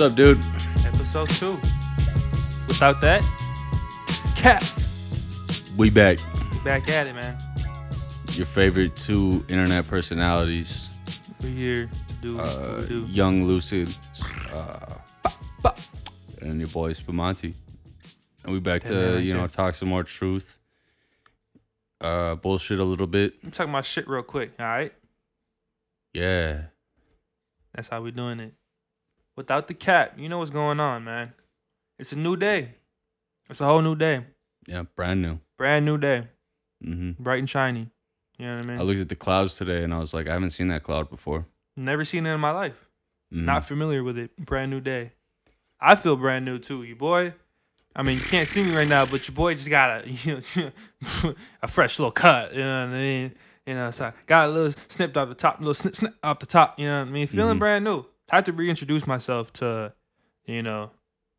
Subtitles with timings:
[0.00, 0.42] What's up, dude?
[0.86, 1.60] Episode two.
[2.66, 3.22] Without that,
[4.34, 4.62] cap.
[5.76, 6.18] We back.
[6.54, 7.36] We back at it, man.
[8.32, 10.88] Your favorite two internet personalities,
[11.42, 13.06] We're here to do uh, we do.
[13.10, 13.94] Young Lucid,
[14.54, 14.94] uh,
[16.40, 17.52] and your boy Spamonti.
[18.44, 20.56] And we back to right you know talk some more truth,
[22.00, 23.34] uh, bullshit a little bit.
[23.44, 24.94] I'm talking about shit real quick, all right?
[26.14, 26.62] Yeah,
[27.74, 28.54] That's how we doing it.
[29.36, 31.32] Without the cap, you know what's going on, man.
[31.98, 32.74] It's a new day.
[33.48, 34.24] It's a whole new day.
[34.66, 35.38] yeah, brand new.
[35.56, 36.28] Brand new day.
[36.84, 37.22] Mm-hmm.
[37.22, 37.90] Bright and shiny.
[38.38, 38.80] You know what I mean?
[38.80, 41.10] I looked at the clouds today and I was like, I haven't seen that cloud
[41.10, 41.46] before.
[41.76, 42.88] Never seen it in my life.
[43.32, 43.44] Mhm.
[43.44, 44.34] Not familiar with it.
[44.36, 45.12] Brand new day.
[45.80, 46.82] I feel brand new too.
[46.82, 47.34] You boy.
[47.94, 50.34] I mean, you can't see me right now, but your boy just got a you
[50.36, 52.54] know, a fresh little cut.
[52.54, 53.34] You know what I mean?
[53.66, 56.38] You know, so I got a little snipped off the top, little snip snip off
[56.38, 56.78] the top.
[56.78, 57.26] You know what I mean?
[57.26, 57.60] Feeling Mhm.
[57.60, 58.04] brand new.
[58.30, 59.92] Had to reintroduce myself to,
[60.46, 60.90] you know,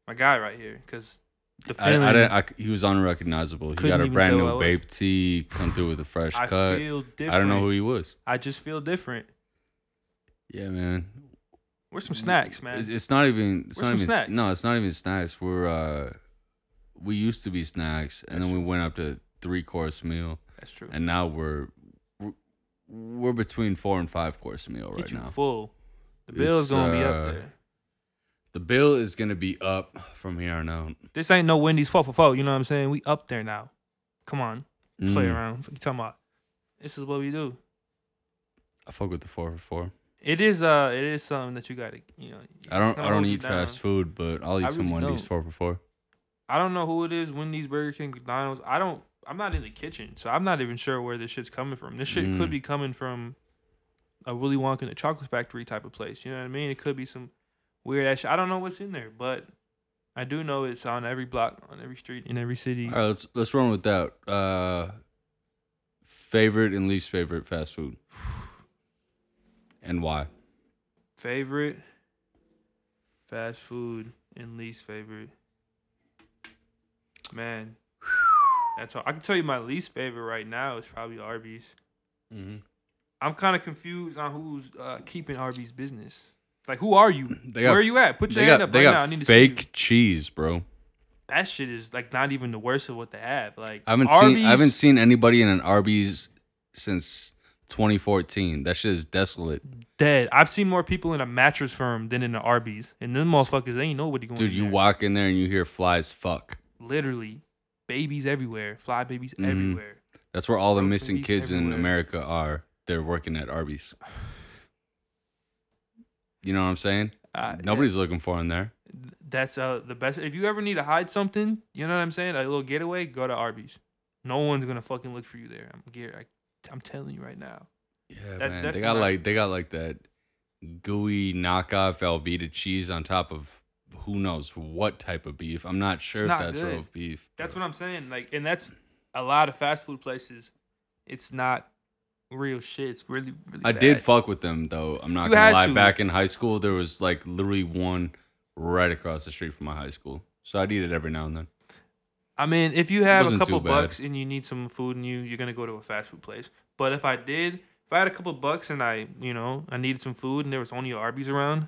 [0.07, 1.19] my guy right here because
[1.65, 1.89] the I.
[1.89, 2.31] I didn't.
[2.31, 3.69] I, he was unrecognizable.
[3.69, 6.77] He got a brand new I BAPE tee, come through with a fresh I cut.
[6.77, 7.33] feel different.
[7.33, 8.15] I don't know who he was.
[8.27, 9.27] I just feel different.
[10.53, 11.05] Yeah, man.
[11.91, 12.79] We're some snacks, man?
[12.79, 13.65] It's, it's not even.
[13.67, 14.05] It's Where's not some even.
[14.15, 14.29] snacks?
[14.29, 15.41] No, it's not even snacks.
[15.41, 16.11] We're uh,
[17.01, 20.39] we used to be snacks, and That's then we went up to three course meal,
[20.59, 20.89] That's true.
[20.91, 21.67] and now we're
[22.19, 22.33] we're,
[22.87, 25.23] we're between four and five course meal Get right you now.
[25.25, 25.73] full.
[26.31, 27.53] The bill's It's, gonna be up uh, there.
[28.53, 30.95] The bill is gonna be up from here on out.
[31.13, 32.35] This ain't no Wendy's four for four.
[32.35, 32.89] You know what I'm saying?
[32.89, 33.69] We up there now.
[34.25, 34.65] Come on,
[34.99, 35.57] play Mm, around.
[35.59, 36.17] What you talking about?
[36.79, 37.55] This is what we do.
[38.87, 39.91] I fuck with the four for four.
[40.19, 42.37] It is uh, it is something that you gotta, you know.
[42.71, 42.97] I don't.
[42.99, 45.27] I don't eat fast food, but I'll eat I some really Wendy's don't.
[45.27, 45.79] four for four.
[46.47, 47.31] I don't know who it is.
[47.31, 48.61] Wendy's, Burger King, McDonald's.
[48.65, 49.01] I don't.
[49.27, 51.97] I'm not in the kitchen, so I'm not even sure where this shit's coming from.
[51.97, 52.37] This shit Mm.
[52.37, 53.35] could be coming from
[54.25, 56.25] a Willy Wonka and a Chocolate Factory type of place.
[56.25, 56.69] You know what I mean?
[56.69, 57.31] It could be some
[57.83, 58.25] weird ass.
[58.25, 59.47] I don't know what's in there, but
[60.15, 62.87] I do know it's on every block, on every street, in every city.
[62.87, 64.11] All right, let's let's run with that.
[64.27, 64.89] Uh,
[66.03, 67.97] favorite and least favorite fast food,
[69.81, 70.27] and why?
[71.17, 71.77] Favorite
[73.27, 75.29] fast food and least favorite.
[77.33, 77.77] Man,
[78.77, 79.03] that's all.
[79.05, 81.75] I can tell you my least favorite right now is probably Arby's.
[82.33, 82.57] Mm-hmm.
[83.21, 86.33] I'm kind of confused on who's uh, keeping Arby's business.
[86.67, 87.27] Like, who are you?
[87.45, 88.17] They got- Where are you at?
[88.19, 89.03] Put your hand got up they right got now.
[89.03, 89.47] I need to see you.
[89.49, 90.63] fake cheese, bro.
[91.27, 93.57] That shit is like not even the worst of what they have.
[93.57, 96.27] Like, I haven't Arby's, seen I haven't seen anybody in an Arby's
[96.73, 97.33] since
[97.69, 98.63] 2014.
[98.63, 99.61] That shit is desolate,
[99.97, 100.27] dead.
[100.33, 103.75] I've seen more people in a mattress firm than in the Arby's, and them motherfuckers
[103.75, 104.37] they ain't nobody going.
[104.37, 104.47] To do.
[104.49, 104.55] Dude.
[104.57, 104.71] You there.
[104.71, 106.11] walk in there and you hear flies.
[106.11, 106.57] Fuck.
[106.79, 107.39] literally
[107.87, 109.49] babies everywhere, fly babies Mhm.
[109.49, 109.97] everywhere.
[110.33, 111.77] That's where all the missing kids in everywhere.
[111.79, 112.63] America are.
[112.87, 113.93] They're working at Arby's.
[116.43, 117.11] You know what I'm saying?
[117.35, 118.73] Uh, Nobody's looking for in there.
[119.29, 120.17] That's uh the best.
[120.17, 123.05] If you ever need to hide something, you know what I'm saying, a little getaway,
[123.05, 123.79] go to Arby's.
[124.25, 125.69] No one's gonna fucking look for you there.
[125.73, 126.13] I'm Gary.
[126.13, 126.25] I,
[126.71, 127.67] I'm telling you right now.
[128.09, 128.73] Yeah, That's man.
[128.73, 129.97] They got not- like they got like that
[130.83, 133.61] gooey knockoff Velveeta cheese on top of
[133.99, 135.65] who knows what type of beef.
[135.65, 136.73] I'm not sure if that's good.
[136.73, 137.29] real beef.
[137.37, 138.09] That's but- what I'm saying.
[138.09, 138.73] Like, and that's
[139.13, 140.51] a lot of fast food places.
[141.07, 141.70] It's not
[142.31, 142.89] real shit.
[142.89, 143.63] It's really, really.
[143.65, 143.79] I bad.
[143.81, 144.99] did fuck with them though.
[145.01, 145.67] I'm not You gonna had lie.
[145.67, 145.73] to.
[145.73, 148.11] Back in high school, there was like literally one
[148.55, 151.37] right across the street from my high school, so I'd eat it every now and
[151.37, 151.47] then.
[152.37, 153.69] I mean, if you have a wasn't couple bad.
[153.69, 156.21] bucks and you need some food and you you're gonna go to a fast food
[156.21, 156.49] place.
[156.77, 159.77] But if I did, if I had a couple bucks and I, you know, I
[159.77, 161.67] needed some food and there was only Arby's around,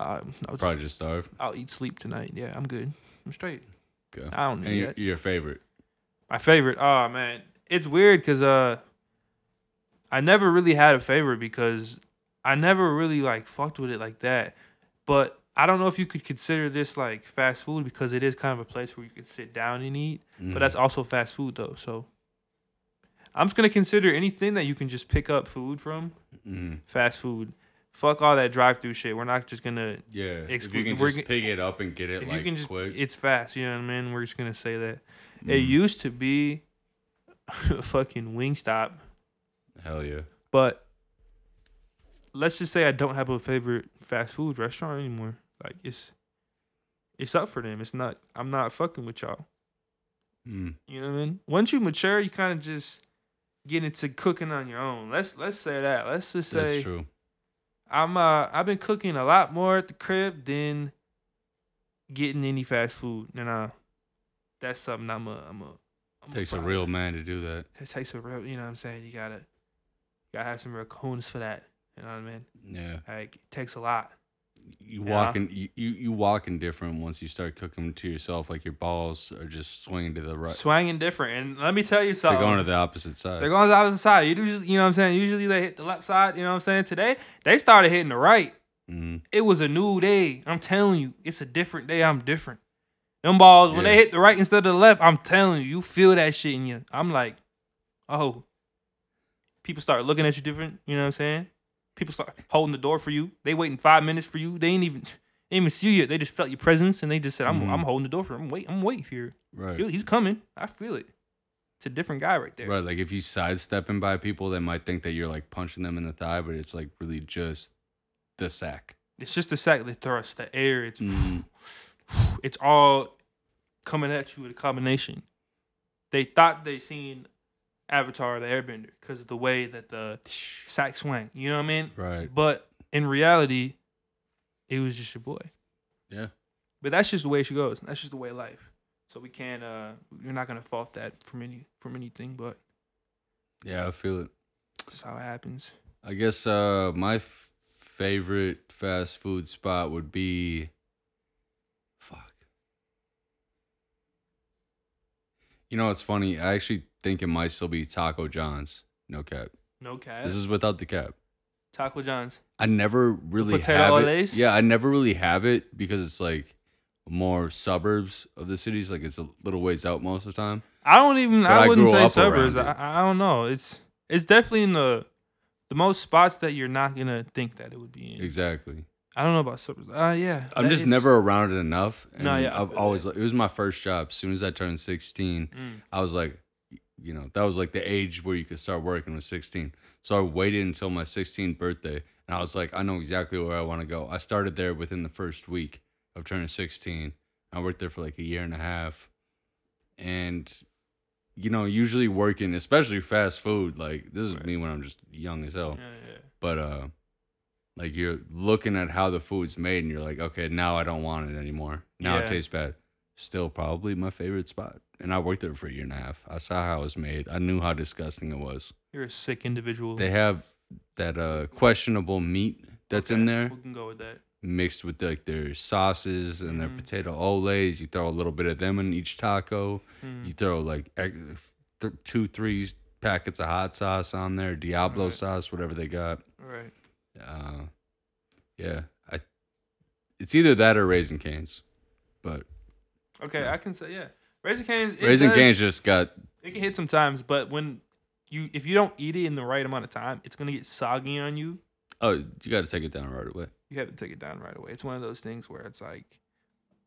[0.00, 1.28] uh, I would, Probably just starve.
[1.38, 2.32] I'll eat sleep tonight.
[2.34, 2.92] Yeah, I'm good.
[3.24, 3.62] I'm straight.
[4.16, 4.28] Okay.
[4.34, 4.98] I don't And need your, that.
[4.98, 5.60] your favorite?
[6.30, 6.78] My favorite.
[6.80, 8.78] Oh man, it's weird because uh,
[10.10, 11.98] I never really had a favorite because
[12.44, 14.56] I never really like fucked with it like that.
[15.06, 18.34] But I don't know if you could consider this like fast food because it is
[18.34, 20.20] kind of a place where you could sit down and eat.
[20.40, 20.52] Mm.
[20.52, 21.74] But that's also fast food though.
[21.76, 22.04] So
[23.34, 26.12] I'm just gonna consider anything that you can just pick up food from
[26.46, 26.80] Mm.
[26.86, 27.52] fast food.
[27.90, 29.16] Fuck all that drive through shit.
[29.16, 29.98] We're not just gonna.
[30.12, 30.44] Yeah.
[30.48, 32.68] if you can just pick it up and get it If like you can just,
[32.68, 32.92] quick.
[32.96, 33.56] it's fast.
[33.56, 34.12] You know what I mean?
[34.12, 34.98] We're just gonna say that.
[35.46, 35.66] It Mm.
[35.68, 36.62] used to be
[37.48, 37.52] a
[37.82, 38.92] fucking Wingstop,
[39.86, 40.22] Hell yeah.
[40.50, 40.86] but
[42.32, 45.36] let's just say I don't have a favorite fast food restaurant anymore.
[45.62, 46.12] Like it's
[47.18, 47.80] it's up for them.
[47.80, 49.46] It's not I'm not fucking with y'all.
[50.46, 50.74] Mm.
[50.86, 51.40] You know what I mean?
[51.46, 53.02] Once you mature, you kind of just
[53.66, 55.10] get into cooking on your own.
[55.10, 56.06] Let's let's say that.
[56.06, 57.06] Let's just say That's true.
[57.90, 60.92] I'm uh I've been cooking a lot more at the crib than
[62.12, 63.30] getting any fast food.
[63.36, 63.68] And uh
[64.60, 65.72] that's something I'm a I'm a
[66.26, 67.66] I'm Takes a proud real man to do that.
[67.80, 69.04] It takes a real you know what I'm saying?
[69.04, 69.40] You gotta
[70.36, 71.64] gotta have some real cones for that.
[71.96, 72.44] You know what I mean?
[72.64, 72.96] Yeah.
[73.08, 74.10] Like it takes a lot.
[74.80, 75.10] You Yeah.
[75.10, 78.50] walk in, you, you you walk in different once you start cooking to yourself.
[78.50, 80.50] Like your balls are just swinging to the right.
[80.50, 81.32] Swinging different.
[81.38, 82.38] And let me tell you something.
[82.40, 83.40] They're going to the opposite side.
[83.40, 84.22] They're going to the opposite side.
[84.22, 85.18] You do just, you know what I'm saying?
[85.18, 86.84] Usually they hit the left side, you know what I'm saying?
[86.84, 88.52] Today, they started hitting the right.
[88.90, 89.22] Mhm.
[89.32, 90.42] It was a new day.
[90.46, 92.02] I'm telling you, it's a different day.
[92.02, 92.60] I'm different.
[93.22, 95.82] Them balls, when they hit the right instead of the left, I'm telling you, you
[95.82, 96.84] feel that shit in you.
[96.92, 97.36] I'm like,
[98.08, 98.44] oh.
[99.66, 101.46] People start looking at you different, you know what I'm saying?
[101.96, 103.32] People start holding the door for you.
[103.42, 104.58] They waiting five minutes for you.
[104.58, 106.06] They ain't even they ain't even see you.
[106.06, 107.70] They just felt your presence and they just said, I'm Mhm.
[107.70, 108.42] I'm holding the door for him.
[108.42, 109.30] I'm wait, I'm waiting for you.
[109.52, 109.76] Right.
[109.80, 110.40] He's coming.
[110.56, 111.08] I feel it.
[111.78, 112.68] It's a different guy right there.
[112.68, 112.84] Right.
[112.84, 116.06] Like if you sidestepping by people, they might think that you're like punching them in
[116.06, 117.72] the thigh, but it's like really just
[118.38, 118.94] the sack.
[119.18, 120.84] It's just the sack, the thrust, the air.
[120.84, 121.44] It's Mhm.
[122.44, 123.16] it's all
[123.84, 125.22] coming at you with a combination.
[126.12, 127.26] They thought they seen
[127.88, 131.30] Avatar the Airbender because of the way that the sack swang.
[131.34, 131.90] You know what I mean?
[131.96, 132.28] Right.
[132.34, 133.74] But in reality,
[134.68, 135.38] it was just your boy.
[136.10, 136.28] Yeah.
[136.82, 137.80] But that's just the way she goes.
[137.80, 138.70] That's just the way life.
[139.08, 139.62] So we can't.
[139.62, 139.92] uh
[140.22, 142.58] You're not gonna fault that from any from anything, but
[143.64, 144.28] Yeah, I feel it.
[144.90, 145.72] just how it happens.
[146.04, 150.70] I guess uh my f- favorite fast food spot would be
[151.98, 152.32] fuck.
[155.70, 156.38] You know it's funny?
[156.38, 158.84] I actually think it might still be Taco John's.
[159.08, 159.48] No cap.
[159.80, 160.24] No cap.
[160.24, 161.14] This is without the cap.
[161.72, 162.40] Taco John's.
[162.58, 164.34] I never really potato have it.
[164.34, 166.54] Yeah, I never really have it because it's like
[167.08, 168.90] more suburbs of the cities.
[168.90, 170.62] Like it's a little ways out most of the time.
[170.82, 171.42] I don't even.
[171.42, 172.56] But I, I wouldn't say suburbs.
[172.56, 172.74] I.
[172.78, 173.44] I don't know.
[173.44, 175.04] It's it's definitely in the
[175.68, 178.22] the most spots that you're not gonna think that it would be in.
[178.22, 178.84] Exactly.
[179.18, 179.90] I don't know about suburbs.
[179.90, 180.44] Uh, yeah.
[180.54, 182.06] I'm just is- never around it enough.
[182.14, 184.08] And No, yeah, I've always it was my first job.
[184.10, 185.82] As soon as I turned 16, Mm.
[185.90, 186.38] I was like,
[187.02, 189.74] you know, that was like the age where you could start working was 16.
[190.02, 193.56] So I waited until my 16th birthday, and I was like, I know exactly where
[193.56, 194.06] I want to go.
[194.08, 195.80] I started there within the first week
[196.14, 197.12] of turning 16.
[197.52, 199.08] I worked there for like a year and a half,
[199.98, 200.52] and
[201.38, 204.46] you know, usually working, especially fast food, like this is Right.
[204.46, 206.18] me when I'm just young as hell Yeah, yeah.
[206.40, 206.86] but uh
[207.76, 211.02] like you're looking at how the food's made and you're like okay now i don't
[211.02, 212.22] want it anymore now Yeah.
[212.22, 212.74] it tastes bad
[213.14, 216.22] still probably my favorite spot and i worked there for a year and a half
[216.28, 219.44] i saw how it was made i knew how disgusting it was You're a sick
[219.44, 219.96] individual.
[219.96, 220.44] they have
[220.96, 224.18] that uh questionable meat that's in there We can go with that.
[224.42, 226.76] mixed with like their sauces and their Mhm.
[226.78, 230.26] potato olés you throw a little bit of them in each taco Mm.
[230.26, 232.68] you throw like ex- th- two three
[233.00, 236.72] packets of hot sauce on there diablo sauce whatever they got All right.
[237.24, 237.62] Uh,
[238.58, 239.20] yeah, I.
[240.18, 241.62] It's either that or Raising Cane's,
[242.22, 242.44] but
[243.22, 243.52] Okay, Yeah.
[243.52, 244.08] I can say yeah.
[244.42, 244.96] Raising Cane's.
[244.98, 247.80] it Raisin does- Canes just got It can hit sometimes, but when
[248.30, 250.66] you if you don't eat it in the right amount of time, it's gonna get
[250.66, 251.58] soggy on you.
[252.00, 253.46] oh you got to take it down right away.
[253.70, 254.70] You have to take it down right away.
[254.72, 256.04] It's one of those things where it's like,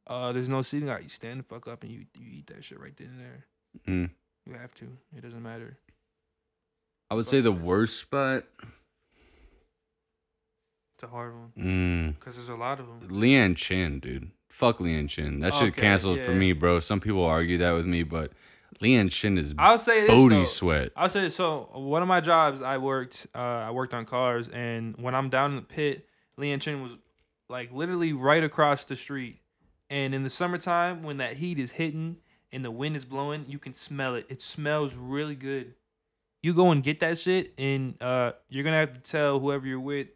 [0.08, 0.88] uh, there's no seating.
[0.90, 3.20] Right, you stand the fuck up and you you eat that shit right then and
[3.20, 3.46] there.
[3.88, 4.10] Mm.
[4.46, 4.86] You have to.
[5.16, 5.78] It doesn't matter.
[7.12, 8.44] I would say the worst spot.
[11.00, 12.20] It's a hard one Mm.
[12.20, 13.08] because there's a lot of them.
[13.10, 14.32] Leeann Chin, dude.
[14.50, 15.40] Fuck Leeann Chin.
[15.40, 16.82] That shit Okay, canceled for me, bro.
[16.82, 18.34] Some people argue that with me, but
[18.82, 20.44] Leeann Chin is I'll say this booty though.
[20.44, 20.92] sweat.
[20.98, 21.70] I'll say so.
[21.74, 23.28] One of my jobs, I worked.
[23.34, 26.06] Uh, I worked on cars, and when I'm down in the pit,
[26.38, 26.98] Leeann Chin was
[27.48, 29.40] like literally right across the street.
[29.90, 32.18] And in the summertime, when that heat is hitting
[32.52, 34.26] and the wind is blowing, you can smell it.
[34.28, 35.76] It smells really good.
[36.44, 39.80] You go and get that shit, and uh, you're gonna have to tell whoever you're
[39.80, 40.10] with,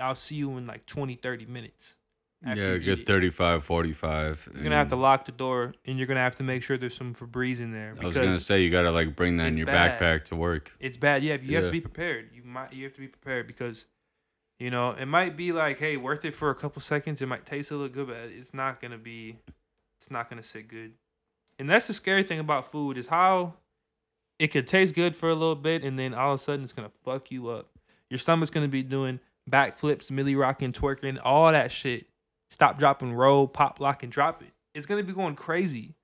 [0.00, 1.96] "I'll see you in like 20, 30 minutes."
[2.42, 4.48] Yeah, good 35, 45.
[4.54, 6.94] You're gonna have to lock the door, and you're gonna have to make sure there's
[6.94, 9.66] some Febreze in there I was gonna say you gotta like bring that in your
[9.66, 10.00] bad.
[10.00, 10.72] backpack to work.
[10.80, 11.22] it's bad.
[11.22, 12.30] Yeah, you have to be prepared.
[12.32, 13.84] You might you have to be prepared because
[14.58, 17.20] you know it might be like, hey, worth it for a couple seconds.
[17.20, 19.36] It might taste a little good, but it's not gonna be.
[19.98, 20.94] It's not gonna sit good.
[21.58, 23.56] And that's the scary thing about food is how
[24.38, 26.72] it could taste good for a little bit, and then all of a sudden it's
[26.72, 27.68] gonna fuck you up.
[28.08, 32.06] Your stomach's gonna be doing backflips, milli rocking, twerking, all that shit.
[32.50, 34.52] Stop, drop, and roll, pop, lock, and drop it.
[34.74, 35.94] It's gonna be going crazy.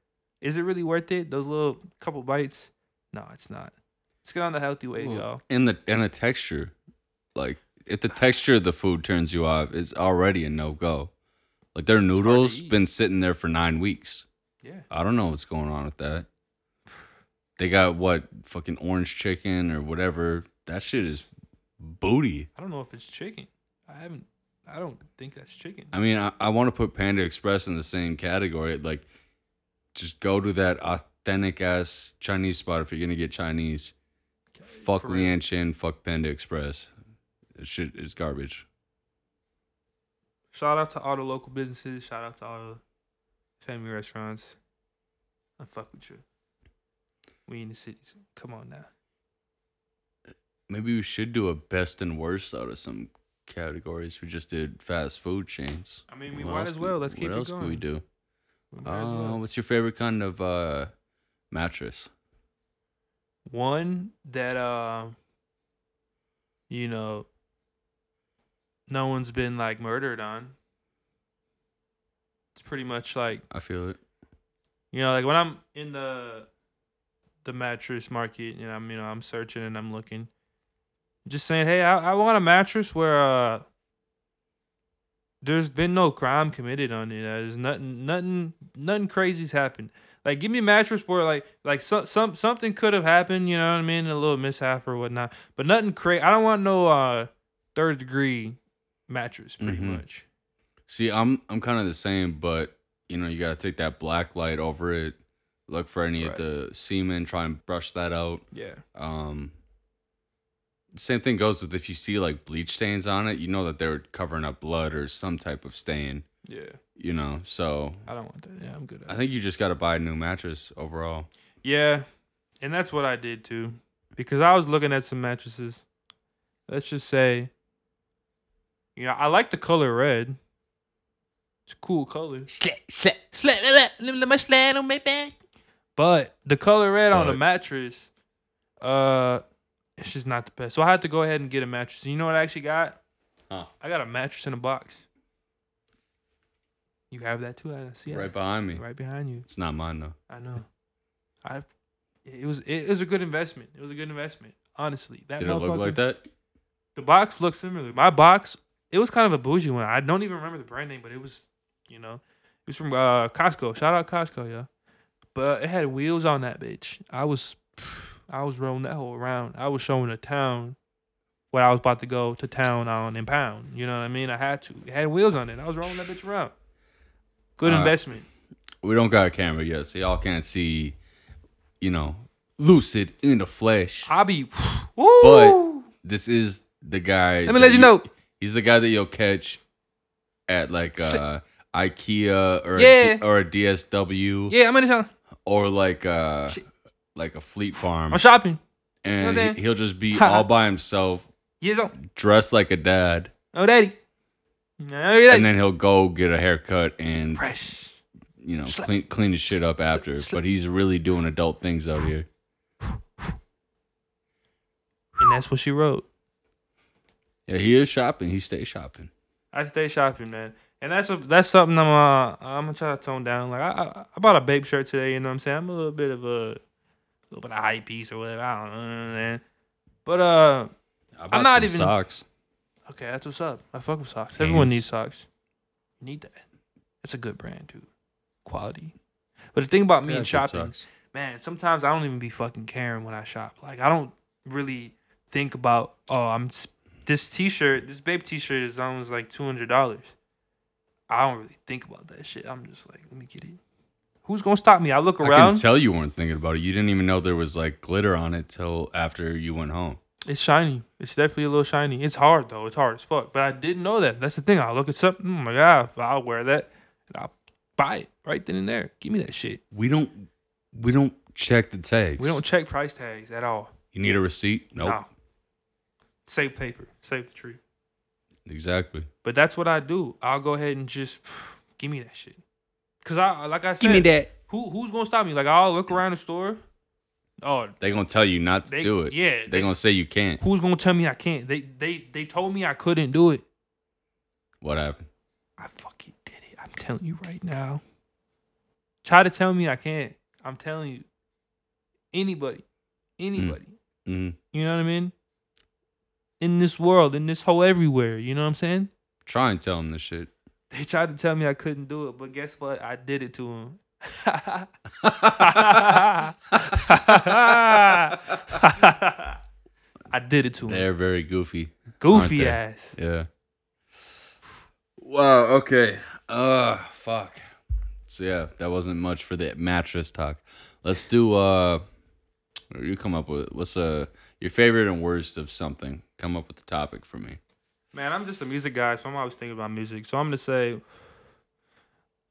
[0.40, 1.30] Is it really worth it?
[1.30, 2.70] Those little couple bites?
[3.12, 3.72] No, it's not.
[4.20, 5.42] Let's get on the healthy way, Well, y'all.
[5.48, 6.72] And the and the texture,
[7.34, 11.10] like if the texture of the food turns you off, it's already a no go.
[11.74, 14.26] Like their noodles been sitting there for nine weeks.
[14.62, 14.80] Yeah.
[14.90, 16.26] I don't know what's going on with that.
[17.58, 20.44] They got what fucking orange chicken or whatever.
[20.66, 21.28] That shit is
[21.78, 22.48] booty.
[22.56, 23.46] I don't know if it's chicken.
[23.88, 24.26] I haven't.
[24.68, 25.84] I don't think that's chicken.
[25.92, 28.76] I mean, I, I want to put Panda Express in the same category.
[28.78, 29.06] Like,
[29.94, 33.94] just go to that authentic ass Chinese spot if you're gonna get Chinese.
[34.62, 35.08] Fuck For.
[35.08, 36.90] Leeann Chin, fuck Panda Express.
[37.54, 38.66] That shit is garbage.
[40.50, 42.04] Shout out to all the local businesses.
[42.04, 42.78] Shout out to all the
[43.60, 44.56] family restaurants.
[45.60, 46.18] I fuck with you.
[47.48, 48.14] We in the cities.
[48.34, 48.86] Come on now.
[50.68, 53.10] Maybe we should do a best and worst out of some
[53.46, 54.20] categories.
[54.20, 56.02] We just did fast food chains.
[56.08, 56.98] I mean, we What might as well.
[56.98, 57.38] Let's keep going.
[57.38, 58.02] what it else could we do?
[58.72, 59.38] We Uh, well.
[59.40, 60.86] what's your favorite kind of uh,
[61.52, 62.08] mattress?
[63.50, 65.06] One that uh,
[66.68, 67.26] you know,
[68.90, 70.56] no one's been like murdered on.
[72.54, 73.98] It's pretty much like I feel it.
[74.92, 76.48] You know, like when I'm in the
[77.44, 80.26] the mattress market and I'm you know I'm searching and I'm looking,
[81.28, 83.60] just saying, hey, I, I want a mattress where uh
[85.42, 87.22] there's been no crime committed on it.
[87.22, 89.90] There's nothing nothing nothing crazy's happened.
[90.24, 93.48] Like give me a mattress where like like some some something could have happened.
[93.48, 94.06] You know what I mean?
[94.06, 96.22] A little mishap or whatnot, but nothing crazy.
[96.22, 97.26] I don't want no uh
[97.74, 98.56] third degree
[99.08, 99.56] mattress.
[99.56, 99.96] Pretty Mhm.
[99.98, 100.26] much.
[100.86, 102.76] See, I'm I'm kind of the same, but
[103.08, 105.14] you know, you gotta take that black light over it.
[105.68, 106.30] Look for any Right.
[106.32, 107.24] of the semen.
[107.24, 108.40] Try and brush that out.
[108.52, 108.74] Yeah.
[108.96, 109.52] Um,
[110.96, 113.38] same thing goes with if you see like bleach stains on it.
[113.38, 116.24] You know that they're covering up blood or some type of stain.
[116.48, 116.70] Yeah.
[116.94, 118.64] You know, so I don't want that.
[118.64, 119.02] Yeah, I'm good.
[119.02, 119.16] At I it.
[119.18, 121.26] think you just gotta buy a new mattress overall.
[121.62, 122.04] Yeah,
[122.62, 123.74] and that's what I did too,
[124.14, 125.84] because I was looking at some mattresses.
[126.68, 127.50] Let's just say,
[128.96, 130.36] you know, I like the color red.
[131.64, 132.46] It's a cool color.
[132.46, 135.32] Slat, slat, slat, slat, let me let my slide on my back.
[135.96, 138.10] But the color red on the mattress,
[138.80, 139.40] uh,
[139.98, 140.74] it's just not the best.
[140.74, 142.02] So I had to go ahead and get a mattress.
[142.04, 143.00] And you know what I actually got?
[143.50, 143.66] Huh.
[143.82, 145.06] I got a mattress in a box.
[147.10, 147.74] You have that too?
[147.74, 148.74] I see it Right behind me.
[148.74, 149.38] right behind you.
[149.38, 150.14] It's not mine though.
[150.28, 150.64] I know.
[151.44, 151.62] I.
[152.24, 153.70] It was it was a good investment.
[153.76, 154.54] It was a good investment.
[154.76, 156.26] Honestly, that Did it look like that?
[156.96, 157.92] The box looked similar.
[157.92, 158.56] My box,
[158.90, 159.84] it was kind of a bougie one.
[159.84, 161.46] I don't even remember the brand name, but it was,
[161.88, 163.76] you know, it was from uh, Costco.
[163.76, 164.64] Shout out Costco, yeah.
[165.34, 167.00] But it had wheels on that bitch.
[167.10, 167.54] I was,
[168.30, 169.54] I was rolling that whole around.
[169.56, 170.76] I was showing the town
[171.52, 173.72] what I was about to go to town on in pound.
[173.74, 174.30] You know what I mean?
[174.30, 174.74] I had to.
[174.86, 175.58] It had wheels on it.
[175.58, 176.50] I was rolling that bitch around.
[177.56, 178.24] Good Uh, investment.
[178.82, 180.94] We don't got a camera yet, so y'all can't see.
[181.80, 182.16] You know,
[182.58, 184.04] lucid in the flesh.
[184.08, 184.48] I be,
[184.96, 185.20] woo.
[185.22, 187.42] but This is the guy.
[187.44, 188.02] Let me let you know.
[188.40, 189.58] He's the guy that you'll catch
[190.48, 191.40] at like uh
[191.74, 193.18] IKEA or Yeah.
[193.20, 195.08] a, or a DSW Yeah, I'm in town.
[195.44, 196.48] or like uh.
[197.16, 198.58] Like a Fleet Farm, I'm shopping.
[199.02, 199.54] and I'm saying?
[199.56, 201.26] he, he'll just be all by himself,
[201.60, 203.92] Yes, oh, dressed like a dad, oh, daddy.
[204.82, 205.28] Oh, daddy.
[205.30, 207.94] and then he'll go get a haircut and fresh.
[208.38, 208.86] you know Slap.
[208.86, 210.18] clean clean his shit up after.
[210.18, 210.42] slap.
[210.42, 212.28] But he's really doing adult things out here.
[215.18, 216.06] And that's what she wrote.
[217.46, 218.28] Yeah, he is shopping.
[218.28, 219.08] He stays shopping.
[219.52, 220.52] I stay shopping, man.
[220.82, 223.48] And that's a, that's something I'm uh I'm gonna try to tone down.
[223.48, 225.14] Like I, I I bought a BAPE shirt today.
[225.14, 225.56] You know what I'm saying?
[225.56, 226.58] I'm a little bit of a
[227.36, 228.42] little bit of hypebeast or whatever.
[228.42, 229.40] I don't know, man.
[230.04, 230.68] But uh,
[231.18, 232.24] I bought not some even- socks.
[232.90, 233.60] okay, that's what's up.
[233.74, 234.40] I fuck with socks.
[234.40, 235.26] Everyone needs socks.
[236.00, 236.32] You need that.
[237.04, 237.82] It's a good brand too,
[238.44, 238.92] quality.
[239.54, 240.86] But the thing about me Yeah, and shopping, socks.
[241.14, 243.56] man, sometimes I don't even be fucking caring when I shop.
[243.62, 244.12] Like I don't
[244.44, 244.92] really
[245.30, 246.50] think about oh I'm
[247.06, 250.14] this t-shirt, this BAPE t-shirt is almost like two hundred dollars.
[251.08, 252.44] I don't really think about that shit.
[252.46, 253.50] I'm just like, let me get it.
[254.26, 254.90] Who's gonna stop me?
[254.90, 255.32] I look around.
[255.32, 256.60] I can tell you weren't thinking about it.
[256.60, 259.98] You didn't even know there was like glitter on it till after you went home.
[260.26, 260.82] It's shiny.
[260.98, 262.02] It's definitely a little shiny.
[262.02, 262.66] It's hard though.
[262.66, 263.32] It's hard as fuck.
[263.32, 264.18] But I didn't know that.
[264.18, 264.58] That's the thing.
[264.58, 265.24] I look at something.
[265.24, 266.70] Oh mm, my god, I'll wear that
[267.08, 267.32] and I'll
[267.76, 268.92] buy it right then and there.
[268.98, 269.60] Give me that shit.
[269.72, 270.28] We don't
[270.72, 272.18] we don't check the tags.
[272.18, 273.70] We don't check price tags at all.
[273.92, 274.70] You need a receipt?
[274.74, 274.88] Nope.
[274.88, 275.04] No.
[276.26, 276.88] Save paper.
[277.00, 277.54] Save the tree.
[278.46, 279.04] Exactly.
[279.22, 280.16] But that's what I do.
[280.20, 281.20] I'll go ahead and just
[281.78, 282.36] give me that shit.
[283.06, 284.32] Cause I like I said, Give me that.
[284.48, 285.32] who who's gonna stop me?
[285.32, 286.58] Like I'll look around the store.
[287.42, 289.12] Oh, They gonna tell you not to they do it.
[289.12, 290.42] Yeah, They they, gonna say you can't.
[290.42, 291.46] who's gonna tell me I can't?
[291.46, 293.42] They they they told me I couldn't do it.
[294.60, 295.06] What happened?
[295.56, 296.58] I fucking did it.
[296.60, 297.80] I'm telling you right now.
[299.04, 300.14] Try to tell me I can't.
[300.44, 301.04] I'm telling you.
[302.12, 302.64] Anybody,
[303.20, 303.66] anybody.
[304.08, 305.12] Mm, You know what I mean?
[306.40, 308.18] In this world, in this whole everywhere.
[308.18, 308.88] You know what I'm saying?
[309.26, 310.28] try and tell them this shit.
[310.70, 312.82] They tried to tell me I couldn't do it, but guess what?
[312.82, 313.78] I did it to him.
[320.12, 320.70] I did it to him.
[320.70, 321.70] They're very goofy.
[321.98, 322.94] Goofy ass.
[322.98, 323.24] Yeah.
[324.98, 325.44] Wow.
[325.56, 325.98] Okay.
[326.28, 326.76] Uh.
[326.90, 327.40] Fuck.
[328.06, 330.40] So yeah, that wasn't much for the mattress talk.
[330.82, 331.34] Let's do.
[331.34, 331.80] Uh.
[332.80, 334.06] You come up with what's uh
[334.40, 336.02] your favorite and worst of something.
[336.18, 337.38] Come up with the topic for me.
[337.96, 340.04] Man, I'm just a music guy, so I'm always thinking about music.
[340.04, 340.78] So I'm gonna say,